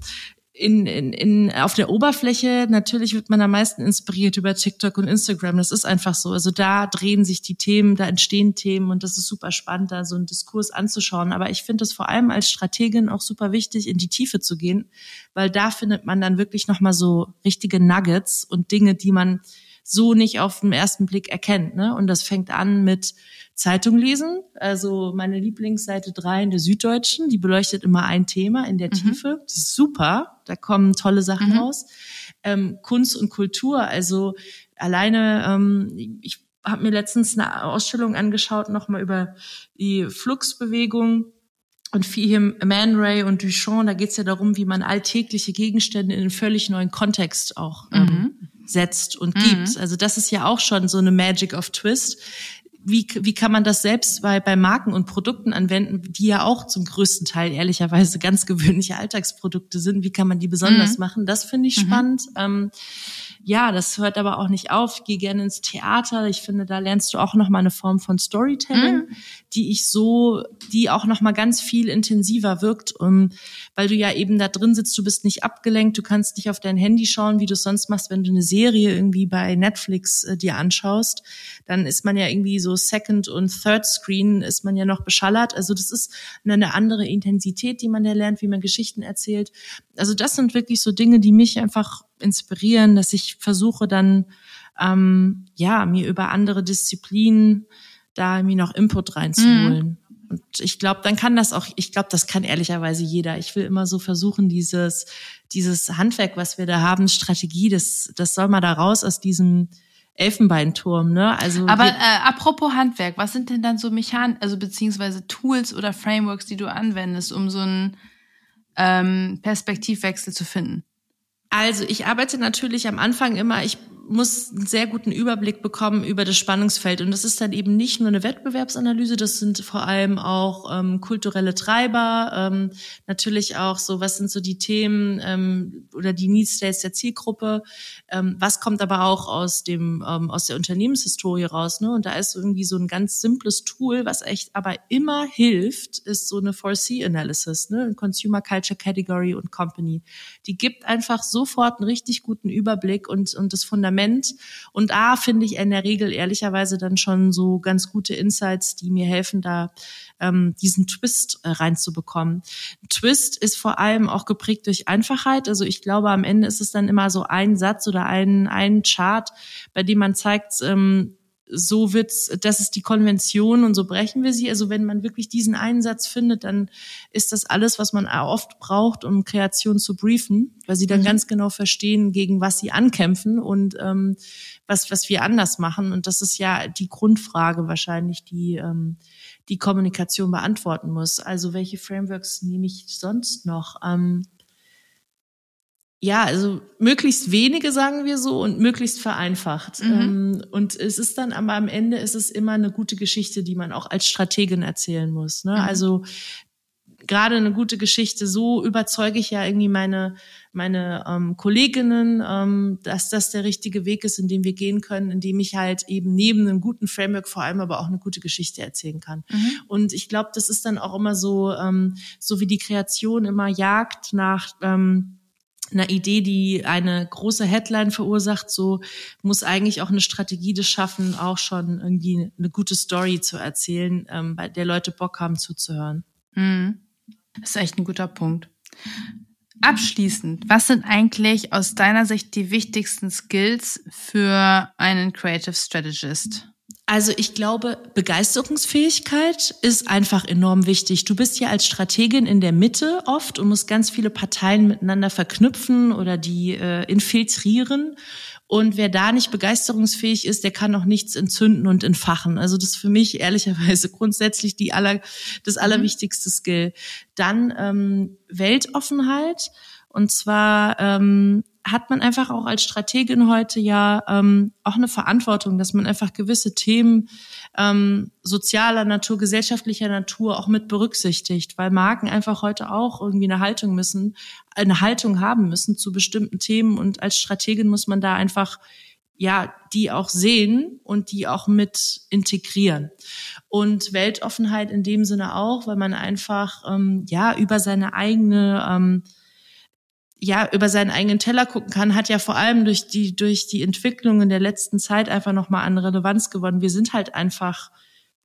in, 0.54 0.86
in, 0.86 1.14
in, 1.14 1.50
auf 1.50 1.72
der 1.72 1.88
Oberfläche, 1.88 2.66
natürlich 2.68 3.14
wird 3.14 3.30
man 3.30 3.40
am 3.40 3.52
meisten 3.52 3.80
inspiriert 3.82 4.36
über 4.36 4.54
TikTok 4.54 4.98
und 4.98 5.08
Instagram. 5.08 5.56
Das 5.56 5.72
ist 5.72 5.86
einfach 5.86 6.14
so. 6.14 6.30
Also 6.32 6.50
da 6.50 6.86
drehen 6.86 7.24
sich 7.24 7.40
die 7.40 7.54
Themen, 7.54 7.96
da 7.96 8.06
entstehen 8.06 8.54
Themen 8.54 8.90
und 8.90 9.02
das 9.02 9.16
ist 9.16 9.28
super 9.28 9.50
spannend, 9.50 9.92
da 9.92 10.04
so 10.04 10.14
einen 10.14 10.26
Diskurs 10.26 10.70
anzuschauen. 10.70 11.32
Aber 11.32 11.48
ich 11.48 11.62
finde 11.62 11.84
es 11.84 11.94
vor 11.94 12.10
allem 12.10 12.30
als 12.30 12.50
Strategin 12.50 13.08
auch 13.08 13.22
super 13.22 13.50
wichtig, 13.50 13.88
in 13.88 13.96
die 13.96 14.08
Tiefe 14.08 14.40
zu 14.40 14.58
gehen, 14.58 14.90
weil 15.32 15.48
da 15.48 15.70
findet 15.70 16.04
man 16.04 16.20
dann 16.20 16.36
wirklich 16.36 16.68
nochmal 16.68 16.92
so 16.92 17.32
richtige 17.46 17.80
Nuggets 17.80 18.44
und 18.44 18.72
Dinge, 18.72 18.94
die 18.94 19.12
man 19.12 19.40
so 19.84 20.12
nicht 20.12 20.38
auf 20.38 20.60
den 20.60 20.72
ersten 20.72 21.06
Blick 21.06 21.30
erkennt. 21.30 21.76
Ne? 21.76 21.94
Und 21.94 22.06
das 22.06 22.22
fängt 22.22 22.50
an 22.50 22.84
mit 22.84 23.14
Zeitung 23.62 23.96
lesen. 23.96 24.42
Also 24.56 25.12
meine 25.14 25.38
Lieblingsseite 25.38 26.12
3 26.12 26.42
in 26.42 26.50
der 26.50 26.58
Süddeutschen, 26.58 27.28
die 27.28 27.38
beleuchtet 27.38 27.84
immer 27.84 28.04
ein 28.04 28.26
Thema 28.26 28.66
in 28.66 28.76
der 28.76 28.88
mhm. 28.88 28.94
Tiefe. 28.94 29.40
Das 29.44 29.56
ist 29.56 29.74
super, 29.76 30.40
da 30.46 30.56
kommen 30.56 30.94
tolle 30.94 31.22
Sachen 31.22 31.50
mhm. 31.50 31.58
raus. 31.58 31.86
Ähm, 32.42 32.78
Kunst 32.82 33.16
und 33.16 33.30
Kultur, 33.30 33.80
also 33.82 34.34
alleine, 34.74 35.44
ähm, 35.46 36.18
ich 36.22 36.44
habe 36.64 36.82
mir 36.82 36.90
letztens 36.90 37.38
eine 37.38 37.62
Ausstellung 37.62 38.16
angeschaut, 38.16 38.68
nochmal 38.68 39.00
über 39.00 39.36
die 39.78 40.06
Fluxbewegung 40.10 41.26
und 41.92 42.04
hier 42.04 42.40
Man 42.40 42.96
Ray 42.96 43.22
und 43.22 43.44
Duchamp, 43.44 43.86
da 43.86 43.92
geht 43.92 44.10
es 44.10 44.16
ja 44.16 44.24
darum, 44.24 44.56
wie 44.56 44.64
man 44.64 44.82
alltägliche 44.82 45.52
Gegenstände 45.52 46.14
in 46.14 46.20
einen 46.22 46.30
völlig 46.30 46.68
neuen 46.68 46.90
Kontext 46.90 47.56
auch 47.56 47.88
ähm, 47.92 48.06
mhm. 48.06 48.48
setzt 48.66 49.16
und 49.16 49.36
mhm. 49.36 49.40
gibt. 49.40 49.78
Also 49.78 49.94
das 49.94 50.16
ist 50.18 50.32
ja 50.32 50.46
auch 50.46 50.58
schon 50.58 50.88
so 50.88 50.98
eine 50.98 51.12
Magic 51.12 51.54
of 51.54 51.70
Twist, 51.70 52.18
wie, 52.84 53.06
wie 53.20 53.34
kann 53.34 53.52
man 53.52 53.64
das 53.64 53.82
selbst 53.82 54.22
bei, 54.22 54.40
bei 54.40 54.56
Marken 54.56 54.92
und 54.92 55.06
Produkten 55.06 55.52
anwenden, 55.52 56.02
die 56.12 56.26
ja 56.26 56.44
auch 56.44 56.66
zum 56.66 56.84
größten 56.84 57.26
Teil 57.26 57.52
ehrlicherweise 57.52 58.18
ganz 58.18 58.46
gewöhnliche 58.46 58.96
Alltagsprodukte 58.96 59.78
sind? 59.78 60.04
Wie 60.04 60.10
kann 60.10 60.28
man 60.28 60.38
die 60.38 60.48
besonders 60.48 60.98
mhm. 60.98 61.00
machen? 61.00 61.26
Das 61.26 61.44
finde 61.44 61.68
ich 61.68 61.76
mhm. 61.76 61.86
spannend. 61.86 62.22
Ähm, 62.36 62.70
ja, 63.44 63.72
das 63.72 63.98
hört 63.98 64.18
aber 64.18 64.38
auch 64.38 64.48
nicht 64.48 64.70
auf. 64.70 64.98
Ich 64.98 65.04
gehe 65.04 65.18
gerne 65.18 65.42
ins 65.44 65.60
Theater. 65.60 66.28
Ich 66.28 66.42
finde, 66.42 66.64
da 66.64 66.78
lernst 66.78 67.12
du 67.12 67.18
auch 67.18 67.34
noch 67.34 67.48
mal 67.48 67.58
eine 67.58 67.70
Form 67.70 67.98
von 67.98 68.18
Storytelling, 68.18 69.08
mhm. 69.08 69.16
die 69.54 69.70
ich 69.70 69.88
so, 69.88 70.42
die 70.72 70.90
auch 70.90 71.04
noch 71.06 71.20
mal 71.20 71.32
ganz 71.32 71.60
viel 71.60 71.88
intensiver 71.88 72.62
wirkt, 72.62 72.92
um, 72.92 73.30
weil 73.74 73.88
du 73.88 73.94
ja 73.94 74.12
eben 74.12 74.38
da 74.38 74.48
drin 74.48 74.74
sitzt. 74.74 74.96
Du 74.98 75.04
bist 75.04 75.24
nicht 75.24 75.44
abgelenkt. 75.44 75.96
Du 75.96 76.02
kannst 76.02 76.36
nicht 76.36 76.50
auf 76.50 76.60
dein 76.60 76.76
Handy 76.76 77.06
schauen, 77.06 77.40
wie 77.40 77.46
du 77.46 77.54
es 77.54 77.62
sonst 77.62 77.88
machst, 77.88 78.10
wenn 78.10 78.22
du 78.22 78.30
eine 78.30 78.42
Serie 78.42 78.94
irgendwie 78.94 79.26
bei 79.26 79.54
Netflix 79.54 80.24
äh, 80.24 80.36
dir 80.36 80.56
anschaust. 80.56 81.22
Dann 81.66 81.86
ist 81.86 82.04
man 82.04 82.16
ja 82.16 82.28
irgendwie 82.28 82.58
so 82.58 82.76
Second 82.76 83.28
und 83.28 83.48
Third 83.62 83.86
Screen 83.86 84.42
ist 84.42 84.64
man 84.64 84.76
ja 84.76 84.84
noch 84.84 85.04
beschallert. 85.04 85.54
Also 85.54 85.72
das 85.72 85.90
ist 85.90 86.12
eine 86.44 86.74
andere 86.74 87.06
Intensität, 87.06 87.80
die 87.80 87.88
man 87.88 88.04
da 88.04 88.12
lernt, 88.12 88.42
wie 88.42 88.48
man 88.48 88.60
Geschichten 88.60 89.02
erzählt. 89.02 89.52
Also 89.96 90.14
das 90.14 90.36
sind 90.36 90.52
wirklich 90.52 90.82
so 90.82 90.92
Dinge, 90.92 91.20
die 91.20 91.32
mich 91.32 91.58
einfach 91.58 92.02
inspirieren, 92.20 92.94
dass 92.94 93.12
ich 93.12 93.36
versuche 93.40 93.88
dann 93.88 94.26
ähm, 94.78 95.46
ja 95.54 95.86
mir 95.86 96.06
über 96.08 96.28
andere 96.30 96.62
Disziplinen 96.62 97.66
da 98.14 98.42
mir 98.42 98.56
noch 98.56 98.74
Input 98.74 99.16
reinzuholen. 99.16 99.86
Mhm. 99.86 99.96
Und 100.32 100.60
ich 100.60 100.78
glaube, 100.78 101.00
dann 101.04 101.14
kann 101.14 101.36
das 101.36 101.52
auch, 101.52 101.66
ich 101.76 101.92
glaube, 101.92 102.08
das 102.10 102.26
kann 102.26 102.42
ehrlicherweise 102.42 103.02
jeder. 103.02 103.36
Ich 103.36 103.54
will 103.54 103.64
immer 103.64 103.86
so 103.86 103.98
versuchen, 103.98 104.48
dieses, 104.48 105.04
dieses 105.52 105.98
Handwerk, 105.98 106.38
was 106.38 106.56
wir 106.56 106.64
da 106.64 106.80
haben, 106.80 107.06
Strategie, 107.06 107.68
das, 107.68 108.10
das 108.16 108.34
soll 108.34 108.48
mal 108.48 108.62
da 108.62 108.72
raus 108.72 109.04
aus 109.04 109.20
diesem 109.20 109.68
Elfenbeinturm, 110.14 111.12
ne? 111.12 111.38
Also 111.38 111.66
aber 111.66 111.86
äh, 111.86 112.18
apropos 112.24 112.72
Handwerk, 112.72 113.18
was 113.18 113.34
sind 113.34 113.50
denn 113.50 113.60
dann 113.60 113.76
so 113.76 113.90
Mechan, 113.90 114.38
also 114.40 114.56
beziehungsweise 114.56 115.26
Tools 115.26 115.74
oder 115.74 115.92
Frameworks, 115.92 116.46
die 116.46 116.56
du 116.56 116.66
anwendest, 116.70 117.30
um 117.30 117.50
so 117.50 117.58
einen 117.58 117.98
ähm, 118.76 119.40
Perspektivwechsel 119.42 120.32
zu 120.32 120.44
finden? 120.46 120.84
Also 121.50 121.84
ich 121.84 122.06
arbeite 122.06 122.38
natürlich 122.38 122.88
am 122.88 122.98
Anfang 122.98 123.36
immer, 123.36 123.62
ich 123.64 123.76
muss 124.08 124.50
einen 124.50 124.66
sehr 124.66 124.86
guten 124.86 125.12
Überblick 125.12 125.62
bekommen 125.62 126.04
über 126.04 126.24
das 126.24 126.36
Spannungsfeld. 126.36 127.00
Und 127.00 127.10
das 127.10 127.24
ist 127.24 127.40
dann 127.40 127.52
eben 127.52 127.76
nicht 127.76 128.00
nur 128.00 128.08
eine 128.08 128.22
Wettbewerbsanalyse, 128.22 129.16
das 129.16 129.38
sind 129.38 129.58
vor 129.58 129.86
allem 129.86 130.18
auch 130.18 130.70
ähm, 130.72 131.00
kulturelle 131.00 131.54
Treiber, 131.54 132.32
ähm, 132.34 132.70
natürlich 133.06 133.56
auch 133.56 133.78
so, 133.78 134.00
was 134.00 134.16
sind 134.16 134.30
so 134.30 134.40
die 134.40 134.58
Themen 134.58 135.20
ähm, 135.24 135.88
oder 135.94 136.12
die 136.12 136.28
Need 136.28 136.48
States 136.48 136.80
der 136.80 136.92
Zielgruppe, 136.92 137.62
ähm, 138.12 138.36
was 138.38 138.60
kommt 138.60 138.82
aber 138.82 139.04
auch 139.04 139.26
aus 139.26 139.64
dem 139.64 140.04
ähm, 140.06 140.30
aus 140.30 140.44
der 140.44 140.56
Unternehmenshistorie 140.56 141.44
raus. 141.44 141.80
Ne? 141.80 141.90
Und 141.90 142.04
da 142.04 142.12
ist 142.12 142.36
irgendwie 142.36 142.64
so 142.64 142.76
ein 142.76 142.86
ganz 142.86 143.22
simples 143.22 143.64
Tool, 143.64 144.04
was 144.04 144.20
echt 144.20 144.54
aber 144.54 144.76
immer 144.88 145.24
hilft, 145.24 145.98
ist 145.98 146.28
so 146.28 146.38
eine 146.38 146.52
4C-Analysis, 146.52 147.70
ne? 147.70 147.94
Consumer 147.96 148.42
Culture 148.42 148.76
Category 148.76 149.34
und 149.34 149.50
Company. 149.50 150.02
Die 150.46 150.58
gibt 150.58 150.84
einfach 150.84 151.22
sofort 151.22 151.80
einen 151.80 151.88
richtig 151.88 152.22
guten 152.22 152.50
Überblick 152.50 153.08
und, 153.08 153.34
und 153.34 153.52
das 153.52 153.64
Fundament. 153.64 154.34
Und 154.72 154.90
da 154.90 155.16
finde 155.16 155.46
ich 155.46 155.56
in 155.56 155.70
der 155.70 155.84
Regel 155.84 156.12
ehrlicherweise 156.12 156.76
dann 156.76 156.98
schon 156.98 157.32
so 157.32 157.60
ganz 157.60 157.90
gute 157.90 158.14
Insights, 158.14 158.76
die 158.76 158.90
mir 158.90 159.06
helfen, 159.06 159.40
da 159.40 159.72
ähm, 160.20 160.54
diesen 160.60 160.86
Twist 160.86 161.40
äh, 161.44 161.48
reinzubekommen. 161.48 162.42
Twist 162.90 163.38
ist 163.38 163.56
vor 163.56 163.78
allem 163.78 164.08
auch 164.10 164.26
geprägt 164.26 164.66
durch 164.66 164.86
Einfachheit. 164.88 165.48
Also 165.48 165.64
ich 165.64 165.80
glaube, 165.80 166.10
am 166.10 166.24
Ende 166.24 166.46
ist 166.46 166.60
es 166.60 166.70
dann 166.70 166.88
immer 166.88 167.08
so 167.08 167.22
ein 167.22 167.56
Satz 167.56 167.86
oder 167.88 168.01
ein, 168.04 168.48
ein 168.48 168.82
Chart, 168.82 169.28
bei 169.74 169.82
dem 169.82 169.98
man 169.98 170.14
zeigt, 170.14 170.54
ähm, 170.62 171.16
so 171.54 171.92
wird's, 171.92 172.30
das 172.40 172.60
ist 172.60 172.76
die 172.76 172.80
Konvention 172.80 173.64
und 173.64 173.74
so 173.74 173.86
brechen 173.86 174.22
wir 174.22 174.32
sie. 174.32 174.48
Also 174.48 174.70
wenn 174.70 174.84
man 174.84 175.02
wirklich 175.02 175.28
diesen 175.28 175.54
Einsatz 175.54 176.06
findet, 176.06 176.44
dann 176.44 176.70
ist 177.10 177.30
das 177.30 177.44
alles, 177.44 177.78
was 177.78 177.92
man 177.92 178.06
oft 178.06 178.58
braucht, 178.58 179.04
um 179.04 179.24
Kreation 179.24 179.78
zu 179.78 179.94
briefen, 179.94 180.58
weil 180.66 180.76
sie 180.76 180.86
dann 180.86 181.00
mhm. 181.00 181.04
ganz 181.04 181.26
genau 181.26 181.50
verstehen, 181.50 182.12
gegen 182.12 182.40
was 182.40 182.58
sie 182.58 182.72
ankämpfen 182.72 183.38
und 183.38 183.76
ähm, 183.78 184.16
was, 184.66 184.90
was 184.90 185.08
wir 185.10 185.22
anders 185.22 185.58
machen. 185.58 185.92
Und 185.92 186.06
das 186.06 186.22
ist 186.22 186.38
ja 186.38 186.68
die 186.68 186.88
Grundfrage 186.88 187.68
wahrscheinlich, 187.68 188.24
die 188.24 188.56
ähm, 188.56 188.96
die 189.48 189.58
Kommunikation 189.58 190.30
beantworten 190.30 190.90
muss. 190.90 191.20
Also 191.20 191.52
welche 191.52 191.76
Frameworks 191.76 192.42
nehme 192.42 192.66
ich 192.66 192.86
sonst 192.88 193.44
noch? 193.44 193.76
Ähm, 193.84 194.24
ja, 196.04 196.24
also 196.24 196.60
möglichst 196.80 197.30
wenige, 197.30 197.70
sagen 197.70 198.04
wir 198.04 198.18
so, 198.18 198.42
und 198.42 198.58
möglichst 198.58 199.00
vereinfacht. 199.00 199.84
Mhm. 199.84 199.92
Ähm, 199.92 200.44
und 200.50 200.74
es 200.74 200.98
ist 200.98 201.16
dann 201.16 201.32
aber 201.32 201.52
am 201.52 201.68
Ende 201.68 201.96
ist 201.96 202.16
es 202.16 202.28
immer 202.28 202.52
eine 202.52 202.72
gute 202.72 202.96
Geschichte, 202.96 203.44
die 203.44 203.54
man 203.54 203.70
auch 203.70 203.88
als 203.88 204.08
Strategin 204.08 204.62
erzählen 204.62 205.12
muss. 205.12 205.44
Ne? 205.44 205.52
Mhm. 205.52 205.58
Also 205.58 206.04
gerade 207.06 207.36
eine 207.36 207.52
gute 207.52 207.78
Geschichte, 207.78 208.26
so 208.26 208.64
überzeuge 208.64 209.20
ich 209.20 209.30
ja 209.30 209.44
irgendwie 209.46 209.68
meine, 209.68 210.16
meine 210.52 211.04
ähm, 211.06 211.36
Kolleginnen, 211.36 212.20
ähm, 212.26 212.80
dass 212.82 213.08
das 213.08 213.30
der 213.30 213.44
richtige 213.44 213.84
Weg 213.84 214.02
ist, 214.02 214.18
in 214.18 214.26
dem 214.26 214.42
wir 214.42 214.54
gehen 214.54 214.80
können, 214.80 215.12
in 215.12 215.20
dem 215.20 215.38
ich 215.38 215.54
halt 215.54 215.84
eben 215.86 216.16
neben 216.16 216.48
einem 216.48 216.60
guten 216.60 216.88
Framework 216.88 217.28
vor 217.28 217.44
allem 217.44 217.60
aber 217.60 217.78
auch 217.78 217.86
eine 217.86 217.98
gute 217.98 218.18
Geschichte 218.18 218.60
erzählen 218.60 218.98
kann. 218.98 219.22
Mhm. 219.30 219.50
Und 219.68 219.92
ich 219.92 220.08
glaube, 220.08 220.30
das 220.34 220.48
ist 220.48 220.64
dann 220.64 220.78
auch 220.78 220.96
immer 220.96 221.14
so, 221.14 221.52
ähm, 221.52 221.94
so 222.18 222.40
wie 222.40 222.48
die 222.48 222.58
Kreation 222.58 223.24
immer 223.24 223.46
jagt 223.46 224.12
nach 224.12 224.56
ähm, 224.62 225.20
einer 225.74 225.90
Idee, 225.90 226.20
die 226.20 226.64
eine 226.64 227.06
große 227.08 227.44
Headline 227.44 227.90
verursacht, 227.90 228.50
so 228.50 228.80
muss 229.22 229.42
eigentlich 229.42 229.82
auch 229.82 229.90
eine 229.90 230.00
Strategie 230.00 230.54
das 230.54 230.68
schaffen, 230.68 231.14
auch 231.14 231.38
schon 231.38 231.80
irgendwie 231.80 232.30
eine 232.38 232.50
gute 232.50 232.74
Story 232.74 233.20
zu 233.20 233.36
erzählen, 233.36 234.06
ähm, 234.10 234.36
bei 234.36 234.48
der 234.48 234.64
Leute 234.64 234.90
Bock 234.90 235.20
haben 235.20 235.36
zuzuhören. 235.36 236.04
Mhm. 236.34 236.80
Das 237.40 237.50
ist 237.50 237.56
echt 237.56 237.78
ein 237.78 237.84
guter 237.84 238.08
Punkt. 238.08 238.48
Abschließend, 239.60 240.44
was 240.48 240.66
sind 240.66 240.84
eigentlich 240.84 241.52
aus 241.52 241.74
deiner 241.74 242.04
Sicht 242.04 242.34
die 242.34 242.50
wichtigsten 242.50 243.10
Skills 243.10 243.82
für 243.90 244.72
einen 244.76 245.12
Creative 245.12 245.54
Strategist? 245.54 246.51
Also 246.86 247.12
ich 247.16 247.34
glaube, 247.34 247.78
Begeisterungsfähigkeit 247.94 249.54
ist 249.62 249.88
einfach 249.88 250.24
enorm 250.24 250.66
wichtig. 250.66 251.04
Du 251.04 251.14
bist 251.14 251.38
ja 251.38 251.48
als 251.48 251.64
Strategin 251.64 252.26
in 252.26 252.40
der 252.40 252.52
Mitte 252.52 253.02
oft 253.06 253.38
und 253.38 253.48
musst 253.48 253.68
ganz 253.68 253.88
viele 253.88 254.10
Parteien 254.10 254.66
miteinander 254.66 255.08
verknüpfen 255.08 255.92
oder 255.92 256.18
die 256.18 256.54
äh, 256.54 256.84
infiltrieren. 256.90 257.96
Und 258.48 258.76
wer 258.76 258.90
da 258.90 259.12
nicht 259.12 259.30
begeisterungsfähig 259.30 260.26
ist, 260.26 260.44
der 260.44 260.50
kann 260.50 260.74
auch 260.74 260.84
nichts 260.84 261.16
entzünden 261.16 261.66
und 261.66 261.84
entfachen. 261.84 262.36
Also 262.36 262.58
das 262.58 262.70
ist 262.70 262.76
für 262.76 262.90
mich 262.90 263.20
ehrlicherweise 263.20 263.88
grundsätzlich 263.92 264.56
die 264.56 264.74
aller, 264.74 265.00
das 265.44 265.54
mhm. 265.54 265.62
allerwichtigste 265.62 266.28
Skill. 266.28 266.74
Dann 267.14 267.54
ähm, 267.56 268.18
Weltoffenheit. 268.28 269.50
Und 269.88 270.10
zwar 270.10 270.78
ähm, 270.80 271.44
hat 271.64 271.90
man 271.90 272.00
einfach 272.00 272.30
auch 272.30 272.46
als 272.46 272.62
Strategin 272.64 273.28
heute 273.28 273.60
ja 273.60 274.02
ähm, 274.08 274.52
auch 274.64 274.74
eine 274.74 274.88
Verantwortung, 274.88 275.58
dass 275.58 275.74
man 275.74 275.86
einfach 275.86 276.12
gewisse 276.12 276.54
Themen 276.54 277.08
ähm, 277.56 278.10
sozialer 278.22 278.84
Natur, 278.84 279.18
gesellschaftlicher 279.18 279.88
Natur 279.88 280.38
auch 280.38 280.48
mit 280.48 280.66
berücksichtigt, 280.66 281.56
weil 281.58 281.70
Marken 281.70 282.08
einfach 282.08 282.42
heute 282.42 282.72
auch 282.72 283.00
irgendwie 283.00 283.30
eine 283.30 283.38
Haltung 283.38 283.74
müssen, 283.74 284.16
eine 284.54 284.80
Haltung 284.80 285.20
haben 285.20 285.48
müssen 285.48 285.76
zu 285.76 285.92
bestimmten 285.92 286.38
Themen 286.40 286.78
und 286.78 287.02
als 287.02 287.16
Strategin 287.16 287.68
muss 287.68 287.86
man 287.86 288.00
da 288.00 288.14
einfach 288.14 288.58
ja, 289.16 289.54
die 289.72 289.92
auch 289.92 290.08
sehen 290.08 290.80
und 290.82 291.12
die 291.12 291.28
auch 291.28 291.46
mit 291.46 292.00
integrieren. 292.10 292.90
Und 293.48 293.92
Weltoffenheit 293.92 294.72
in 294.72 294.82
dem 294.82 295.04
Sinne 295.04 295.36
auch, 295.36 295.68
weil 295.68 295.76
man 295.76 295.94
einfach 295.94 296.64
ähm, 296.68 297.06
ja 297.08 297.36
über 297.36 297.60
seine 297.60 297.94
eigene 297.94 298.66
ähm, 298.68 299.04
ja 300.24 300.48
über 300.52 300.68
seinen 300.68 300.90
eigenen 300.90 301.18
Teller 301.18 301.46
gucken 301.46 301.70
kann, 301.70 301.96
hat 301.96 302.08
ja 302.08 302.20
vor 302.20 302.36
allem 302.36 302.64
durch 302.64 302.86
die 302.86 303.16
durch 303.16 303.48
die 303.48 303.62
Entwicklung 303.62 304.22
in 304.22 304.28
der 304.28 304.38
letzten 304.38 304.78
Zeit 304.78 305.08
einfach 305.08 305.32
noch 305.32 305.50
mal 305.50 305.64
an 305.64 305.78
Relevanz 305.78 306.30
gewonnen. 306.30 306.60
Wir 306.60 306.70
sind 306.70 306.92
halt 306.92 307.16
einfach 307.16 307.72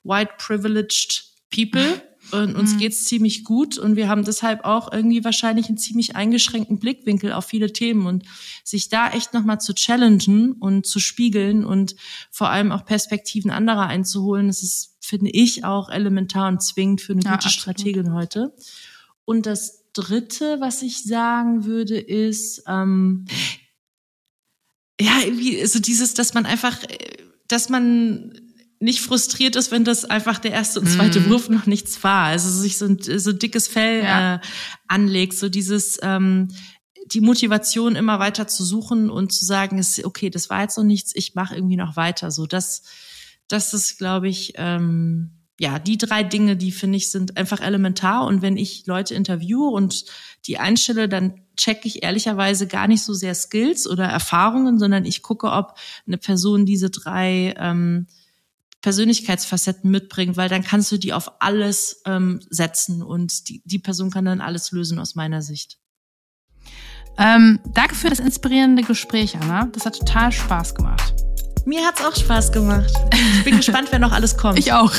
white 0.04 0.34
privileged 0.38 1.24
people 1.50 2.00
und 2.30 2.54
uns 2.54 2.74
mhm. 2.74 2.78
geht's 2.78 3.06
ziemlich 3.06 3.42
gut 3.42 3.78
und 3.78 3.96
wir 3.96 4.08
haben 4.08 4.24
deshalb 4.24 4.64
auch 4.64 4.92
irgendwie 4.92 5.24
wahrscheinlich 5.24 5.66
einen 5.68 5.76
ziemlich 5.78 6.14
eingeschränkten 6.14 6.78
Blickwinkel 6.78 7.32
auf 7.32 7.46
viele 7.46 7.72
Themen 7.72 8.06
und 8.06 8.24
sich 8.62 8.88
da 8.88 9.10
echt 9.10 9.34
noch 9.34 9.44
mal 9.44 9.58
zu 9.58 9.74
challengen 9.74 10.52
und 10.52 10.86
zu 10.86 11.00
spiegeln 11.00 11.64
und 11.64 11.96
vor 12.30 12.48
allem 12.48 12.70
auch 12.70 12.84
Perspektiven 12.84 13.50
anderer 13.50 13.86
einzuholen, 13.86 14.46
das 14.46 14.62
ist 14.62 14.94
finde 15.00 15.30
ich 15.30 15.64
auch 15.64 15.88
elementar 15.88 16.48
und 16.48 16.62
zwingend 16.62 17.00
für 17.00 17.12
eine 17.12 17.22
ja, 17.22 17.30
gute 17.32 17.46
absolut. 17.46 17.60
Strategin 17.60 18.12
heute. 18.12 18.52
Und 19.24 19.46
das 19.46 19.77
Dritte, 19.98 20.60
was 20.60 20.82
ich 20.82 21.02
sagen 21.02 21.64
würde, 21.64 21.98
ist, 21.98 22.62
ähm, 22.68 23.24
ja, 25.00 25.20
irgendwie 25.24 25.64
so 25.66 25.80
dieses, 25.80 26.14
dass 26.14 26.34
man 26.34 26.46
einfach, 26.46 26.78
dass 27.48 27.68
man 27.68 28.40
nicht 28.80 29.00
frustriert 29.00 29.56
ist, 29.56 29.72
wenn 29.72 29.84
das 29.84 30.04
einfach 30.04 30.38
der 30.38 30.52
erste 30.52 30.78
und 30.78 30.86
zweite 30.86 31.20
mm. 31.20 31.30
Wurf 31.30 31.48
noch 31.48 31.66
nichts 31.66 32.02
war. 32.04 32.26
Also 32.26 32.48
sich 32.48 32.78
so 32.78 32.86
ein 32.86 32.98
so 33.00 33.32
dickes 33.32 33.66
Fell 33.66 34.04
ja. 34.04 34.36
äh, 34.36 34.40
anlegt, 34.86 35.34
so 35.34 35.48
dieses 35.48 35.98
ähm, 36.02 36.48
die 37.06 37.20
Motivation 37.20 37.96
immer 37.96 38.18
weiter 38.18 38.46
zu 38.46 38.64
suchen 38.64 39.10
und 39.10 39.32
zu 39.32 39.44
sagen, 39.44 39.78
ist 39.78 40.04
okay, 40.04 40.30
das 40.30 40.50
war 40.50 40.62
jetzt 40.62 40.76
noch 40.76 40.84
nichts, 40.84 41.12
ich 41.14 41.34
mache 41.34 41.56
irgendwie 41.56 41.76
noch 41.76 41.96
weiter. 41.96 42.30
So 42.30 42.46
das, 42.46 42.82
das 43.48 43.74
ist, 43.74 43.98
glaube 43.98 44.28
ich, 44.28 44.52
ähm, 44.56 45.37
ja, 45.60 45.78
die 45.78 45.98
drei 45.98 46.22
Dinge, 46.22 46.56
die 46.56 46.70
finde 46.70 46.96
ich, 46.96 47.10
sind 47.10 47.36
einfach 47.36 47.60
elementar. 47.60 48.26
Und 48.26 48.42
wenn 48.42 48.56
ich 48.56 48.86
Leute 48.86 49.14
interviewe 49.14 49.68
und 49.68 50.04
die 50.46 50.58
einstelle, 50.58 51.08
dann 51.08 51.42
checke 51.56 51.88
ich 51.88 52.04
ehrlicherweise 52.04 52.68
gar 52.68 52.86
nicht 52.86 53.02
so 53.02 53.12
sehr 53.12 53.34
Skills 53.34 53.88
oder 53.88 54.04
Erfahrungen, 54.04 54.78
sondern 54.78 55.04
ich 55.04 55.22
gucke, 55.22 55.50
ob 55.50 55.74
eine 56.06 56.16
Person 56.16 56.64
diese 56.64 56.90
drei 56.90 57.54
ähm, 57.58 58.06
Persönlichkeitsfacetten 58.82 59.90
mitbringt, 59.90 60.36
weil 60.36 60.48
dann 60.48 60.62
kannst 60.62 60.92
du 60.92 60.98
die 60.98 61.12
auf 61.12 61.42
alles 61.42 62.02
ähm, 62.06 62.40
setzen 62.48 63.02
und 63.02 63.48
die, 63.48 63.60
die 63.64 63.80
Person 63.80 64.10
kann 64.10 64.24
dann 64.24 64.40
alles 64.40 64.70
lösen 64.70 65.00
aus 65.00 65.16
meiner 65.16 65.42
Sicht. 65.42 65.78
Ähm, 67.18 67.58
danke 67.74 67.96
für 67.96 68.10
das 68.10 68.20
inspirierende 68.20 68.84
Gespräch, 68.84 69.36
Anna. 69.36 69.66
Das 69.72 69.84
hat 69.84 69.98
total 69.98 70.30
Spaß 70.30 70.76
gemacht. 70.76 71.27
Mir 71.64 71.84
hat's 71.86 72.02
auch 72.04 72.14
Spaß 72.14 72.52
gemacht. 72.52 72.92
Ich 73.38 73.44
bin 73.44 73.56
gespannt, 73.58 73.88
wer 73.90 73.98
noch 73.98 74.12
alles 74.12 74.36
kommt. 74.36 74.58
Ich 74.58 74.72
auch. 74.72 74.92